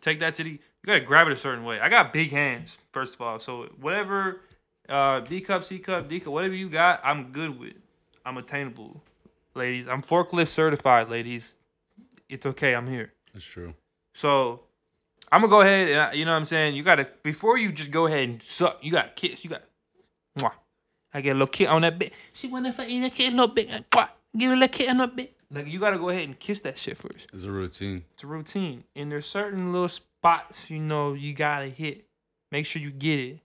[0.01, 0.51] take that titty.
[0.51, 1.79] You gotta grab it a certain way.
[1.79, 3.39] I got big hands, first of all.
[3.39, 4.41] So whatever,
[4.87, 7.73] uh, B cup, C cup, D cup, whatever you got, I'm good with.
[8.23, 9.01] I'm attainable,
[9.55, 9.87] ladies.
[9.87, 11.57] I'm forklift certified, ladies.
[12.29, 12.75] It's okay.
[12.75, 13.13] I'm here.
[13.33, 13.73] That's true.
[14.13, 14.61] So
[15.31, 16.75] I'm gonna go ahead and you know what I'm saying.
[16.75, 18.79] You gotta before you just go ahead and suck.
[18.81, 19.43] You gotta kiss.
[19.43, 19.63] You got.
[20.39, 20.51] Mwah.
[21.13, 22.13] I get a little kiss on that bit.
[22.33, 24.67] See when if I eat a kid a little bit, uh, mwah, give it a
[24.67, 25.35] kid a little bit.
[25.51, 27.27] Like you gotta go ahead and kiss that shit first.
[27.33, 28.03] It's a routine.
[28.13, 32.05] It's a routine, and there's certain little spots you know you gotta hit.
[32.51, 33.39] Make sure you get it.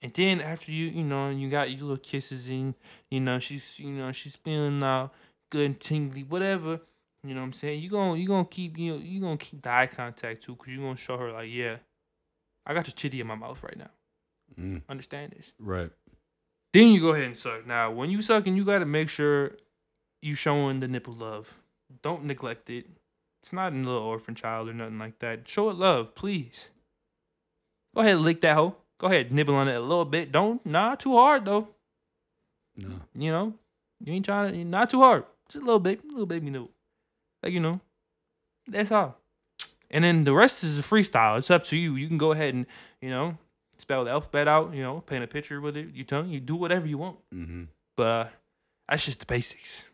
[0.00, 2.74] And then after you, you know, you got your little kisses and
[3.10, 5.12] you know she's, you know, she's feeling all
[5.50, 6.80] good and tingly, whatever.
[7.24, 7.82] You know what I'm saying?
[7.82, 10.68] You gonna you gonna keep you know you gonna keep the eye contact too, cause
[10.68, 11.76] you gonna show her like, yeah,
[12.64, 13.90] I got your titty in my mouth right now.
[14.58, 15.52] Mm, Understand this?
[15.58, 15.90] right.
[16.72, 17.66] Then you go ahead and suck.
[17.66, 19.52] Now, when you sucking, you gotta make sure
[20.22, 21.56] you showing the nipple love.
[22.02, 22.86] Don't neglect it.
[23.42, 25.48] It's not a little orphan child or nothing like that.
[25.48, 26.68] Show it love, please.
[27.94, 28.76] Go ahead, lick that hoe.
[28.98, 30.30] Go ahead, nibble on it a little bit.
[30.30, 31.68] Don't not too hard though.
[32.76, 32.90] No.
[33.14, 33.54] You know,
[34.04, 35.24] you ain't trying to not too hard.
[35.48, 36.70] Just a little bit, little baby nibble.
[37.42, 37.80] Like you know,
[38.66, 39.16] that's all.
[39.90, 41.38] And then the rest is a freestyle.
[41.38, 41.94] It's up to you.
[41.96, 42.66] You can go ahead and
[43.00, 43.38] you know
[43.76, 44.74] spell the alphabet out.
[44.74, 45.88] You know, paint a picture with it.
[45.94, 46.28] You tongue.
[46.28, 47.16] You do whatever you want.
[47.34, 47.64] Mm-hmm.
[47.96, 48.26] But uh,
[48.88, 49.84] that's just the basics.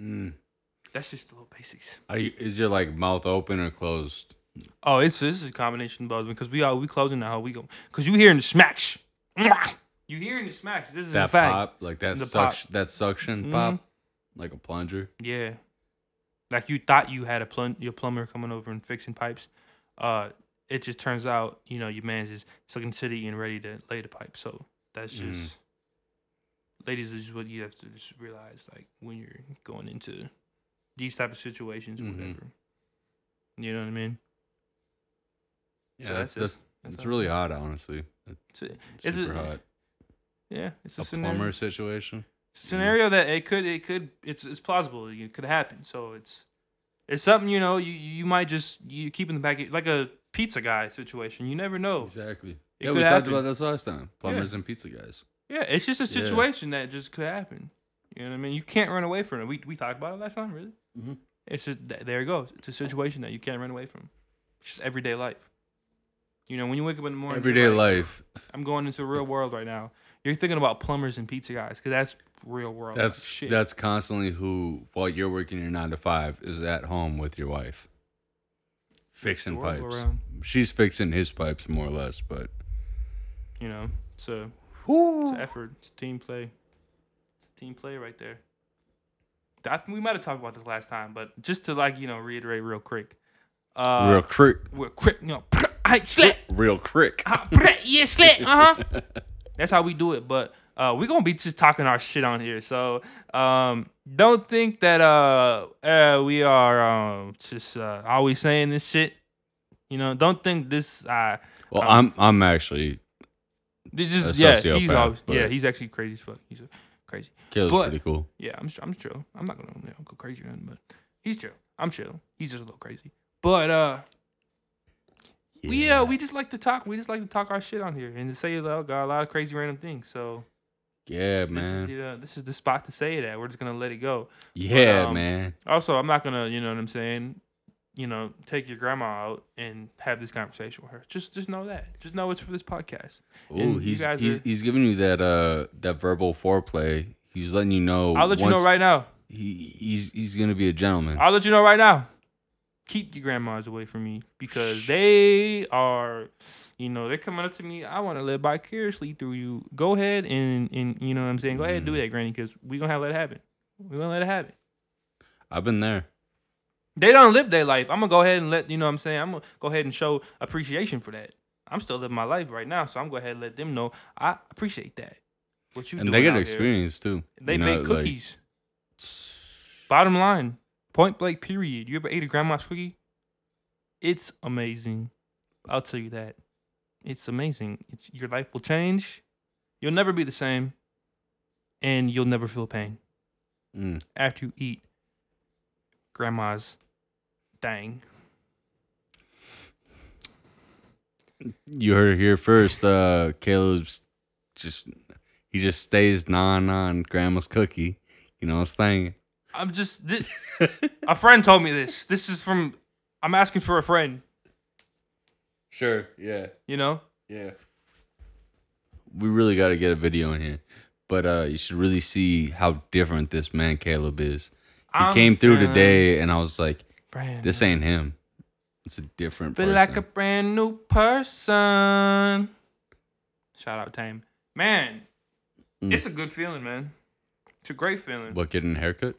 [0.00, 0.34] Mm.
[0.92, 2.00] That's just the little basics.
[2.08, 4.34] Are you, is your like mouth open or closed?
[4.82, 7.28] Oh, it's this is a combination of both because we are we closing now.
[7.32, 8.98] How we go because you hearing the smacks.
[10.08, 10.92] You hearing the smacks.
[10.92, 11.52] This is a That fact.
[11.52, 13.50] pop, like that The suction, that suction Mhm.
[13.52, 13.80] pop,
[14.36, 15.10] like a plunger.
[15.20, 15.54] Yeah,
[16.50, 19.48] like you thought you had a plum your plumber coming over and fixing pipes.
[19.98, 20.30] Uh,
[20.68, 24.00] it just turns out you know your man's just sucking city and ready to lay
[24.00, 24.36] the pipe.
[24.36, 25.30] So that's Mhm.
[25.30, 25.58] just,
[26.86, 30.28] ladies, this is what you have to just realize like when you're going into
[30.96, 32.18] these type of situations or Mhm.
[32.18, 32.46] whatever.
[33.58, 34.18] You know what I mean?
[35.98, 38.04] Yeah, So that's, that's- that's, that's it's really hot, honestly.
[38.26, 39.60] It's It's super hot.
[40.50, 41.36] yeah, it's a, A scenario.
[41.36, 42.24] plumber situation.
[42.58, 46.44] Scenario that it could it could it's it's plausible it could happen so it's
[47.08, 50.08] it's something you know you you might just you keep in the back like a
[50.32, 52.56] pizza guy situation you never know Exactly.
[52.80, 54.10] It yeah, we could talked about this last time.
[54.20, 55.24] Plumbers and pizza guys.
[55.48, 56.24] yeah it's just a Yeah.
[56.24, 57.70] situation that just could happen
[58.16, 60.14] you know what I mean you can't run away from it we we talked about
[60.14, 61.18] it last time really Mhm.
[61.46, 64.08] it's just there it goes it's a situation that you can't run away from
[64.60, 65.48] it's just everyday life
[66.48, 68.22] you know when you wake up in the morning Everyday like, life.
[68.54, 69.92] I'm going into the real world right now
[70.24, 74.30] you're thinking about plumbers and pizza guys because that's real world That's shit that's constantly
[74.30, 77.88] who while you're working your nine to five is at home with your wife.
[79.12, 79.80] Fixing pipes.
[79.80, 80.20] around.
[80.42, 82.50] She's fixing his pipes more or less, but
[83.60, 83.88] you know.
[84.16, 84.50] So
[84.88, 85.72] it's an effort.
[85.78, 86.50] It's team play.
[87.42, 88.38] It's team play right there.
[89.68, 92.06] I think we might have talked about this last time, but just to like you
[92.06, 93.16] know reiterate real quick.
[93.74, 94.56] Uh, real quick.
[94.72, 95.44] real quick, you know,
[95.84, 96.36] I slit.
[96.50, 97.22] real crick.
[97.26, 97.48] Ah,
[97.84, 98.40] yeah, slit.
[98.42, 99.00] Uh huh.
[99.56, 100.26] that's how we do it.
[100.26, 102.60] But uh, we're gonna be just talking our shit on here.
[102.60, 103.02] So
[103.32, 109.14] um, don't think that uh, uh we are um just uh, always saying this shit.
[109.90, 111.38] You know, don't think this uh
[111.70, 113.00] Well, Um, I'm I'm actually
[113.92, 116.38] this is yeah he's always, yeah he's actually crazy as fuck.
[116.48, 116.60] He's
[117.06, 117.30] crazy.
[117.50, 118.28] Caleb's But- pretty cool.
[118.38, 119.24] Yeah, I'm I'm chill.
[119.34, 120.78] I'm not gonna you know, go crazy or nothing, but
[121.22, 121.52] he's chill.
[121.78, 122.20] I'm chill.
[122.38, 123.12] He's just a little crazy.
[123.42, 123.98] But uh
[125.64, 126.86] we uh we just like to talk.
[126.86, 129.06] We just like to talk our shit on here and to say uh, got a
[129.06, 130.08] lot of crazy random things.
[130.08, 130.44] So
[131.06, 133.38] Yeah, this, This is, you know, this is the spot to say that.
[133.38, 134.28] We're just gonna let it go.
[134.54, 135.54] Yeah, um, man.
[135.66, 137.40] Also, I'm not gonna, you know what I'm saying,
[137.94, 141.02] you know, take your grandma out and have this conversation with her.
[141.08, 141.98] Just just know that.
[142.00, 143.20] Just know it's for this podcast.
[143.54, 147.14] You he's he's, are- he's giving you that uh that verbal foreplay.
[147.30, 148.16] He's letting you know.
[148.16, 149.06] I'll let you know right now.
[149.28, 151.18] He he's he's gonna be a gentleman.
[151.20, 152.08] I'll let you know right now.
[152.96, 156.28] Keep your grandmas away from me because they are,
[156.78, 157.84] you know, they're coming up to me.
[157.84, 159.64] I want to live vicariously through you.
[159.74, 161.56] Go ahead and and you know what I'm saying.
[161.58, 161.98] Go ahead and do Mm.
[161.98, 163.38] that, Granny, because we gonna have to let it happen.
[163.78, 164.52] We gonna let it happen.
[165.50, 166.06] I've been there.
[166.96, 167.90] They don't live their life.
[167.90, 169.20] I'm gonna go ahead and let you know what I'm saying.
[169.20, 171.34] I'm gonna go ahead and show appreciation for that.
[171.68, 173.74] I'm still living my life right now, so I'm gonna go ahead and let them
[173.74, 175.18] know I appreciate that.
[175.74, 176.40] What you and they get out here.
[176.42, 177.22] experience too.
[177.40, 178.38] They you know, bake like- cookies.
[179.88, 180.56] Bottom line,
[180.96, 181.88] point blank, period.
[181.90, 182.96] You ever ate a grandma's cookie?
[184.00, 185.10] It's amazing.
[185.68, 186.36] I'll tell you that.
[187.04, 187.78] It's amazing.
[187.92, 189.22] It's your life will change.
[189.80, 190.72] You'll never be the same,
[191.82, 192.98] and you'll never feel pain
[193.76, 194.02] Mm.
[194.16, 194.82] after you eat
[196.14, 196.78] grandma's
[197.60, 198.00] dang.
[201.66, 202.82] You heard it here first.
[202.82, 204.00] Uh, Caleb's
[204.54, 204.88] just
[205.50, 207.98] he just stays non on grandma's cookie.
[208.40, 209.14] You know what I'm saying?
[209.56, 210.28] I'm just this,
[211.08, 212.04] a friend told me this.
[212.04, 212.74] This is from
[213.22, 214.22] I'm asking for a friend.
[215.70, 216.08] Sure.
[216.18, 216.48] Yeah.
[216.66, 217.00] You know.
[217.28, 217.50] Yeah.
[219.16, 220.58] We really got to get a video in here,
[221.08, 224.50] but uh, you should really see how different this man Caleb is.
[224.92, 228.14] He I'm came through today, and I was like, brand "This ain't him.
[228.84, 232.48] It's a different Feel person." like a brand new person.
[233.56, 234.22] Shout out Tame.
[234.54, 235.02] Man,
[235.82, 235.92] Mm.
[235.92, 236.92] it's a good feeling, man.
[237.60, 238.32] It's a great feeling.
[238.34, 239.16] what getting a haircut?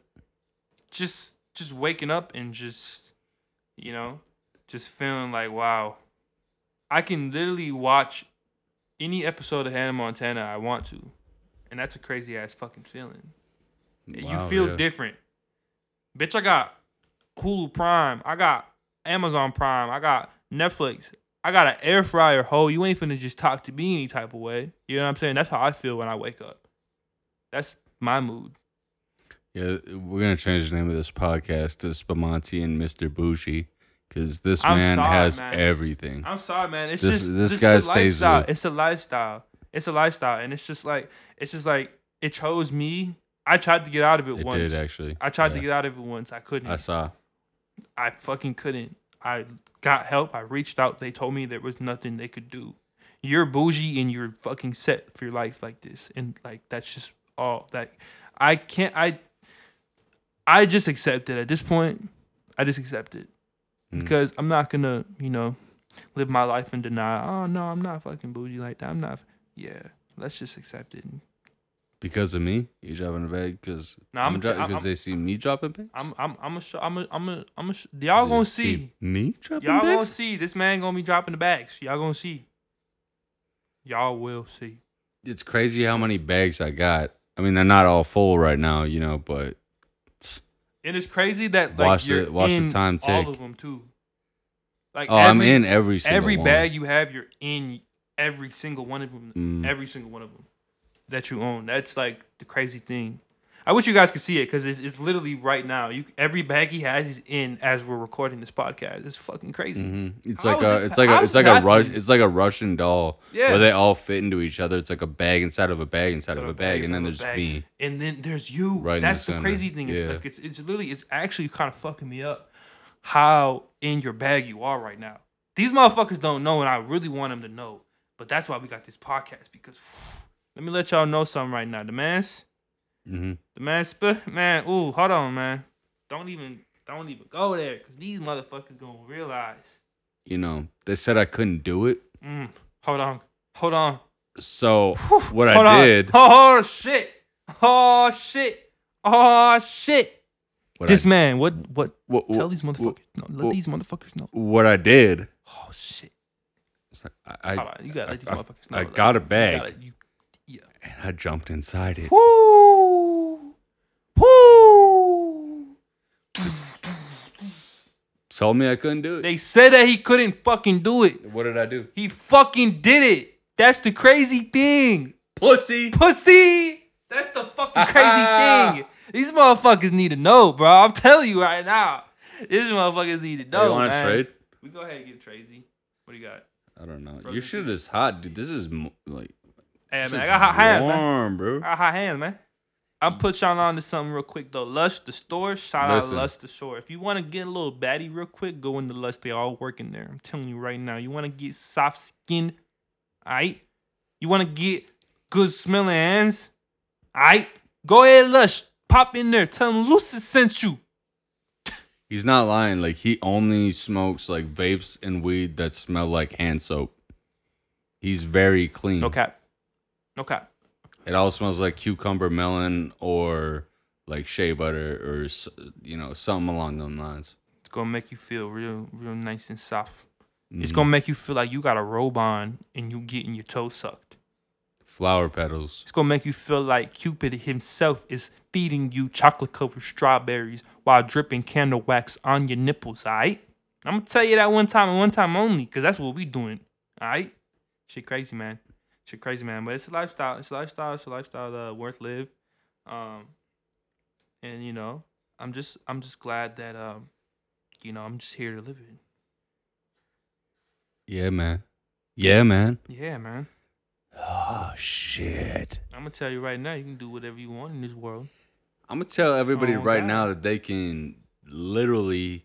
[0.90, 3.12] Just just waking up and just
[3.76, 4.20] you know,
[4.66, 5.96] just feeling like wow.
[6.90, 8.24] I can literally watch
[8.98, 11.10] any episode of Hannah Montana I want to.
[11.70, 13.30] And that's a crazy ass fucking feeling.
[14.06, 14.76] you feel yeah.
[14.76, 15.16] different.
[16.18, 16.74] Bitch, I got
[17.38, 18.22] Hulu Prime.
[18.24, 18.66] I got
[19.04, 19.90] Amazon Prime.
[19.90, 21.12] I got Netflix.
[21.44, 22.68] I got an air fryer, ho.
[22.68, 24.72] You ain't finna just talk to me any type of way.
[24.88, 25.34] You know what I'm saying?
[25.34, 26.66] That's how I feel when I wake up.
[27.52, 28.52] That's my mood.
[29.54, 33.12] Yeah, we're gonna change the name of this podcast to Spamonti and Mr.
[33.12, 33.66] Bougie
[34.08, 35.54] because this I'm man sorry, has man.
[35.54, 36.22] everything.
[36.26, 36.90] I'm sorry, man.
[36.90, 38.40] It's This- just this this guy stays lifestyle.
[38.42, 39.44] with- It's a lifestyle.
[39.72, 43.16] It's a lifestyle, and it's just like it's just like it chose me.
[43.46, 44.70] I tried to get out of it, It once.
[44.70, 45.16] did actually.
[45.20, 46.32] I tried to get out of it once.
[46.32, 46.70] I couldn't.
[46.70, 47.10] I saw.
[47.96, 48.96] I fucking couldn't.
[49.22, 49.46] I
[49.80, 50.34] got help.
[50.34, 50.98] I reached out.
[50.98, 52.74] They told me there was nothing they could do.
[53.22, 56.10] You're bougie and you're fucking set for your life like this.
[56.14, 57.94] And like that's just all that
[58.36, 59.18] I can't I
[60.48, 62.08] I just accept it at this point.
[62.56, 63.28] I just accept it.
[63.94, 64.00] Mm.
[64.00, 65.56] Because I'm not gonna, you know,
[66.14, 67.28] live my life in denial.
[67.28, 68.88] Oh no, I'm not fucking bougie like that.
[68.88, 69.22] I'm not
[69.54, 69.82] yeah.
[70.16, 71.04] Let's just accept it.
[72.00, 75.36] Because of me, you dropping a bag because No, I'm because I'm- they see me
[75.36, 75.90] dropping bags.
[75.94, 78.90] I'm I'm I'm a show I'm a I'm a I'm a y'all They gonna see.
[79.00, 80.36] me dropping Y'all gonna see.
[80.36, 81.78] This man gonna be dropping the bags.
[81.82, 82.46] Y'all gonna see.
[83.84, 84.80] Y'all will see.
[85.24, 87.12] It's crazy how many bags I got.
[87.36, 89.56] I mean, they're not all full right now, you know, but
[90.88, 93.52] And it's crazy that like Watch you're the- watch the in time all of them
[93.52, 93.82] too.
[94.94, 96.44] Like oh, I'm in every single every one.
[96.44, 97.12] bag you have.
[97.12, 97.82] You're in
[98.16, 99.32] every single one of them.
[99.36, 99.66] Mm.
[99.66, 100.46] Every single one of them
[101.10, 101.66] that you own.
[101.66, 103.20] That's like the crazy thing.
[103.68, 105.90] I wish you guys could see it because it's, it's literally right now.
[105.90, 109.04] You every bag he has is in as we're recording this podcast.
[109.04, 109.82] It's fucking crazy.
[109.82, 110.14] Mhm.
[110.24, 112.28] It's like a, this- it's like how a, it's like a rush, it's like a
[112.28, 113.50] Russian doll Yeah.
[113.50, 114.78] where they all fit into each other.
[114.78, 116.76] It's like a bag inside of a bag inside Inside of of a a bag
[116.80, 117.36] bag, and then there's bag.
[117.36, 117.64] me.
[117.78, 118.78] and then there's you.
[118.78, 119.90] Right in the That's the, crazy thing.
[119.90, 120.12] It's Yeah.
[120.12, 122.50] like it's it's literally it's actually kind of fucking me up
[123.02, 125.18] how in your bag you are right now.
[125.56, 127.82] These motherfuckers don't know, and I really want them to know.
[128.16, 129.78] But that's why we got this podcast because
[130.56, 131.82] let me let y'all know something right now.
[131.82, 132.46] The man's
[133.08, 134.64] hmm the man sp- man.
[134.68, 135.64] Ooh, hold on, man.
[136.10, 139.78] Don't even don't even go there because these motherfuckers gonna realize.
[140.24, 142.00] You know, they said I couldn't do it.
[142.24, 142.48] Mm,
[142.82, 143.20] hold on,
[143.56, 143.98] hold on.
[144.38, 144.94] So
[145.32, 145.84] what hold I on.
[145.84, 147.10] did, Oh shit!
[147.62, 148.72] Oh shit!
[149.04, 150.22] Oh shit!
[150.76, 152.98] what this I, man, what what what, Tell these motherfuckers.
[153.16, 154.28] No, let these motherfuckers know.
[154.32, 155.28] what I did.
[155.48, 156.12] Oh shit!
[157.04, 157.12] like,
[157.44, 158.78] I, Hold on, you gotta let these I- motherfuckers know.
[158.78, 159.92] I got a you bag gotta- you-
[160.46, 160.60] yeah.
[160.82, 162.10] and I jumped inside it.
[162.10, 163.54] Woo!
[164.16, 165.76] Woo!
[168.38, 169.22] Told me I couldn't do it.
[169.22, 171.32] They said that he couldn't fucking do it.
[171.32, 171.88] what did I do?
[171.96, 173.34] He fucking did it.
[173.56, 175.14] That's the crazy thing.
[175.34, 175.90] Pussy.
[175.90, 176.84] Pussy.
[177.10, 178.86] That's the fucking crazy thing.
[179.12, 180.70] These motherfuckers need to know, bro.
[180.70, 182.04] I'm telling you right now.
[182.48, 183.64] These motherfuckers need to know.
[183.64, 184.28] you want to trade?
[184.62, 185.64] We go ahead and get crazy.
[186.04, 186.44] What do you got?
[186.80, 187.14] I don't know.
[187.14, 188.36] Frozen Your shit is hot, dude.
[188.36, 188.68] This is
[189.08, 189.32] like
[189.90, 191.36] Hey man, I got hot hands, man.
[191.36, 191.56] bro.
[191.56, 192.38] I got hot hands, man.
[193.00, 194.64] I'll put y'all on to something real quick though.
[194.64, 196.14] Lush, the store, shout Listen.
[196.16, 196.78] out Lush, the store.
[196.78, 199.18] If you want to get a little baddie real quick, go into Lush.
[199.18, 200.08] They all work in there.
[200.10, 200.96] I'm telling you right now.
[200.96, 202.54] You want to get soft skin,
[203.24, 203.62] alright?
[204.20, 204.90] You want to get
[205.30, 206.50] good smelling hands,
[207.16, 207.48] alright?
[207.86, 208.64] Go ahead, Lush.
[208.88, 209.46] Pop in there.
[209.46, 210.78] Tell them Lucy sent you.
[212.08, 212.80] He's not lying.
[212.80, 216.96] Like he only smokes like vapes and weed that smell like hand soap.
[218.00, 219.00] He's very clean.
[219.00, 219.40] No cap.
[220.16, 220.47] No cap.
[221.08, 223.66] It all smells like cucumber melon or
[224.06, 225.26] like shea butter or
[225.80, 227.34] you know something along those lines.
[227.60, 230.04] It's gonna make you feel real, real nice and soft.
[230.52, 230.62] Mm.
[230.62, 233.44] It's gonna make you feel like you got a robe on and you getting your
[233.44, 234.18] toes sucked.
[234.84, 235.80] Flower petals.
[235.84, 241.02] It's gonna make you feel like Cupid himself is feeding you chocolate covered strawberries while
[241.02, 243.42] dripping candle wax on your nipples, alright?
[243.86, 246.26] I'm gonna tell you that one time and one time only, cause that's what we
[246.26, 246.60] doing.
[247.00, 247.34] Alright?
[247.86, 248.58] Shit crazy, man.
[249.08, 249.64] Shit crazy, man.
[249.64, 250.36] But it's a lifestyle.
[250.36, 250.92] It's a lifestyle.
[250.92, 252.28] It's a lifestyle uh, worth live.
[252.84, 253.28] Um,
[254.42, 255.02] and you know,
[255.38, 257.08] I'm just I'm just glad that um,
[257.82, 258.96] you know, I'm just here to live it.
[261.06, 261.62] Yeah, man.
[262.16, 262.80] Yeah, man.
[262.86, 263.46] Yeah, man.
[264.14, 265.80] Oh shit.
[265.94, 268.28] I'm gonna tell you right now, you can do whatever you want in this world.
[268.90, 270.06] I'm gonna tell everybody Oh, right God.
[270.06, 271.14] now that they can
[271.46, 272.44] literally.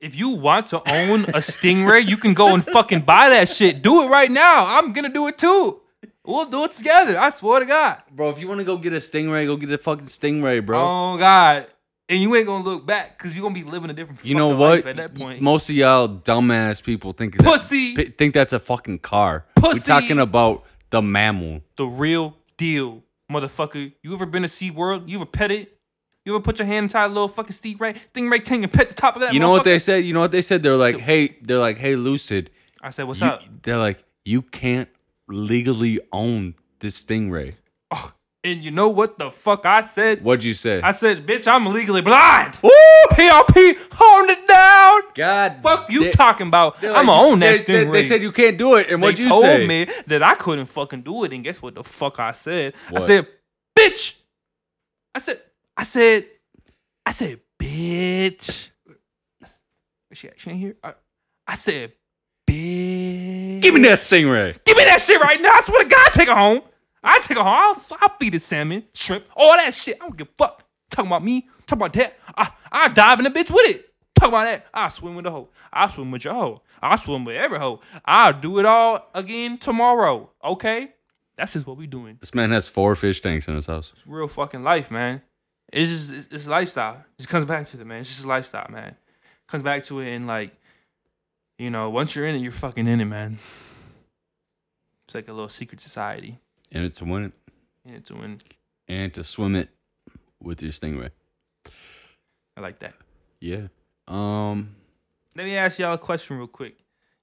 [0.00, 3.82] If you want to own a Stingray, you can go and fucking buy that shit.
[3.82, 4.78] Do it right now.
[4.78, 5.80] I'm gonna do it too.
[6.24, 7.18] We'll do it together.
[7.18, 8.02] I swear to God.
[8.12, 10.78] Bro, if you want to go get a stingray, go get a fucking stingray, bro.
[10.78, 11.66] Oh God.
[12.08, 14.50] And you ain't gonna look back because you're gonna be living a different you know
[14.50, 14.84] what?
[14.84, 15.42] life at that point.
[15.42, 17.94] Most of y'all dumbass people think that, Pussy.
[17.94, 19.46] think that's a fucking car.
[19.56, 19.86] We're Pussy.
[19.88, 21.62] talking about the mammal.
[21.76, 23.92] the real deal, motherfucker.
[24.02, 25.08] You ever been to SeaWorld?
[25.08, 25.77] You ever pet it?
[26.28, 28.94] You ever put your hand inside a little fucking stingray, stingray tank and pet the
[28.94, 29.32] top of that?
[29.32, 30.04] You know what they said?
[30.04, 30.62] You know what they said?
[30.62, 32.50] They're like, So- hey, they're like, hey, Lucid.
[32.82, 34.90] I said, "What's you- up?" They're like, you can't
[35.26, 37.54] legally own this stingray.
[37.90, 38.12] Oh,
[38.44, 40.22] and you know what the fuck I said?
[40.22, 40.82] What'd you say?
[40.82, 42.70] I said, "Bitch, I'm legally blind." Woo!
[43.12, 45.00] PLP, hold it down.
[45.14, 46.74] God, Fuck you they- talking about?
[46.82, 47.92] like, gonna own that they, they- stingray.
[47.94, 49.66] They said you can't do it, and what'd you told say?
[49.66, 52.74] me that I couldn't fucking do it, and guess what the fuck I said?
[52.90, 53.00] What?
[53.02, 53.26] I said,
[53.78, 54.16] "Bitch."
[55.14, 55.40] I said,
[55.78, 56.26] I said,
[57.06, 58.70] I said, "Bitch."
[60.12, 60.76] She, she ain't here.
[60.82, 60.92] I,
[61.46, 61.92] I said,
[62.48, 64.62] "Bitch." Give me that stingray.
[64.64, 65.50] Give me that shit right now.
[65.50, 66.62] I swear to God, take her home.
[67.04, 67.54] I take her home.
[67.54, 69.96] I'll, I'll feed the salmon, shrimp, all that shit.
[70.00, 70.64] I don't give a fuck.
[70.90, 72.18] Talking about me, talking about that.
[72.36, 73.84] I I dive in the bitch with it.
[74.18, 74.66] Talk about that.
[74.74, 75.48] I swim with the hoe.
[75.72, 76.62] I swim with your hoe.
[76.82, 77.80] I swim with every hoe.
[78.04, 80.30] I'll do it all again tomorrow.
[80.42, 80.92] Okay?
[81.36, 82.16] That's just what we doing.
[82.18, 83.90] This man has four fish tanks in his house.
[83.92, 85.22] It's real fucking life, man.
[85.72, 86.94] It's just it's, it's lifestyle.
[86.94, 88.00] It just comes back to it, man.
[88.00, 88.96] It's just lifestyle, man.
[89.46, 90.54] comes back to it and like,
[91.58, 93.38] you know, once you're in it, you're fucking in it, man.
[95.06, 96.38] It's like a little secret society.
[96.70, 97.34] And it's to win it
[97.86, 98.38] And it's when
[98.88, 99.70] and to swim it
[100.42, 101.10] with your stingray.
[102.56, 102.94] I like that.
[103.40, 103.68] Yeah.
[104.06, 104.74] Um.
[105.34, 106.76] Let me ask y'all a question real quick.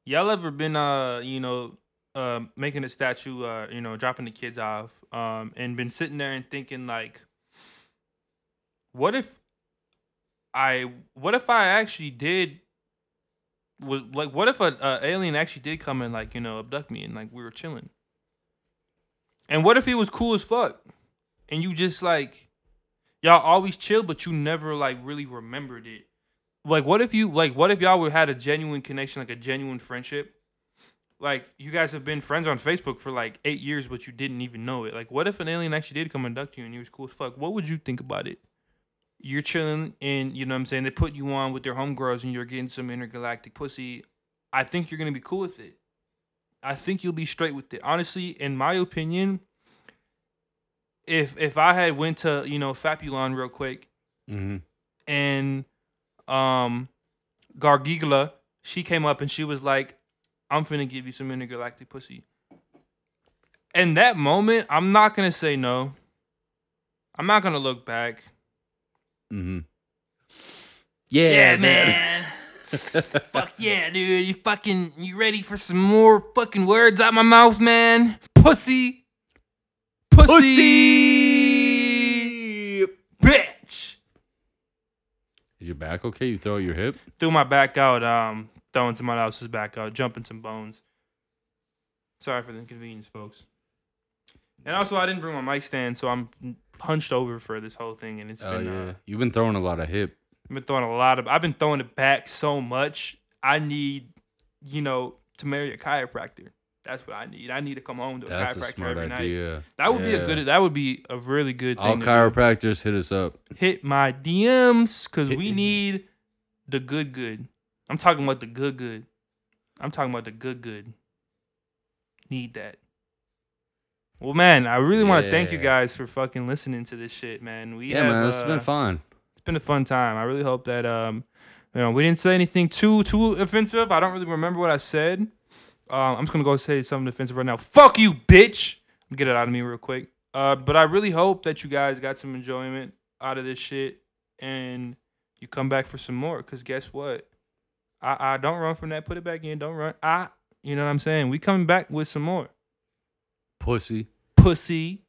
[0.05, 1.77] Y'all ever been uh, you know,
[2.13, 6.17] uh making a statue, uh, you know, dropping the kids off, um, and been sitting
[6.17, 7.21] there and thinking like,
[8.95, 9.37] what if
[10.53, 12.61] I what if I actually did
[13.81, 16.89] was like what if a, a alien actually did come and like, you know, abduct
[16.89, 17.89] me and like we were chilling?
[19.49, 20.81] And what if he was cool as fuck?
[21.49, 22.47] And you just like
[23.21, 26.05] y'all always chill, but you never like really remembered it.
[26.63, 29.79] Like what if you like what if y'all had a genuine connection like a genuine
[29.79, 30.33] friendship?
[31.19, 34.39] Like you guys have been friends on facebook for like eight years but you didn't
[34.39, 34.93] even know it.
[34.93, 37.07] Like what if an alien actually did come and abduct you and he was cool
[37.07, 37.37] as fuck?
[37.37, 38.39] What would you think about it
[39.19, 42.23] you're chilling and you know what i'm saying they put you on with their homegirls
[42.23, 44.03] and you're getting some intergalactic pussy
[44.53, 45.77] i think you're gonna be cool with it
[46.61, 49.39] i think you'll be straight with it honestly in my opinion
[51.07, 53.87] if if i had went to you know fapulon real quick
[54.29, 54.61] mhm.
[55.07, 55.65] and
[56.27, 56.89] um
[57.57, 58.31] Gargigla,
[58.63, 59.97] she came up and she was like,
[60.49, 62.23] I'm finna give you some intergalactic pussy.
[63.73, 65.93] In that moment, I'm not gonna say no.
[67.17, 68.23] I'm not gonna look back.
[69.35, 69.65] Mhm.
[71.09, 72.23] Yeah, man.
[72.71, 74.25] Fuck yeah, dude.
[74.27, 78.17] You fucking you ready for some more fucking words out my mouth, man?
[78.33, 79.05] Pussy.
[80.11, 80.45] Pussy.
[83.21, 83.97] Bitch.
[85.59, 86.27] Is your back okay?
[86.27, 86.95] You throw your hip?
[87.19, 90.81] threw my back out, um, throwing somebody else's back out, jumping some bones.
[92.21, 93.45] Sorry for the inconvenience, folks.
[94.65, 96.29] And also, I didn't bring my mic stand, so I'm
[96.81, 98.65] hunched over for this whole thing, and it's Oh been.
[98.65, 98.81] yeah.
[98.89, 100.17] Uh, You've been throwing a lot of hip.
[100.49, 101.27] I've been throwing a lot of.
[101.27, 103.17] I've been throwing it back so much.
[103.43, 104.09] I need,
[104.61, 106.47] you know, to marry a chiropractor.
[106.83, 107.49] That's what I need.
[107.49, 109.19] I need to come home to a That's a chiropractor smart every night.
[109.21, 109.63] idea.
[109.77, 110.17] That would be Yeah.
[110.17, 110.45] a good.
[110.47, 111.85] That would be a really good thing.
[111.87, 112.05] All to do.
[112.05, 113.39] chiropractors hit us up.
[113.55, 116.07] hit my DMs because we need
[116.67, 117.47] the good good.
[117.89, 119.05] I'm talking about the good good.
[119.79, 120.93] I'm talking about the good good.
[122.29, 122.77] Need that.
[124.19, 127.43] Well, man, I really want to thank you guys for fucking listening to this shit,
[127.43, 127.75] man.
[127.75, 129.01] We Yeah, have, man, it's uh, been fun.
[129.33, 130.17] It's been a fun time.
[130.17, 131.23] I really hope that um,
[131.73, 133.91] you know, we didn't say anything too too offensive.
[133.91, 135.19] I don't really remember what I said.
[135.89, 137.57] Um, I'm just gonna go say something offensive right now.
[137.57, 138.77] Fuck you, bitch.
[139.13, 140.07] Get it out of me real quick.
[140.33, 143.99] Uh, but I really hope that you guys got some enjoyment out of this shit
[144.39, 144.95] and
[145.39, 146.41] you come back for some more.
[146.43, 147.27] Cause guess what?
[148.01, 149.05] I, I don't run from that.
[149.05, 149.59] Put it back in.
[149.59, 149.93] Don't run.
[150.03, 150.27] I,
[150.63, 151.29] you know what I'm saying?
[151.29, 152.49] We coming back with some more
[153.59, 154.07] Pussy.
[154.35, 155.04] pussy.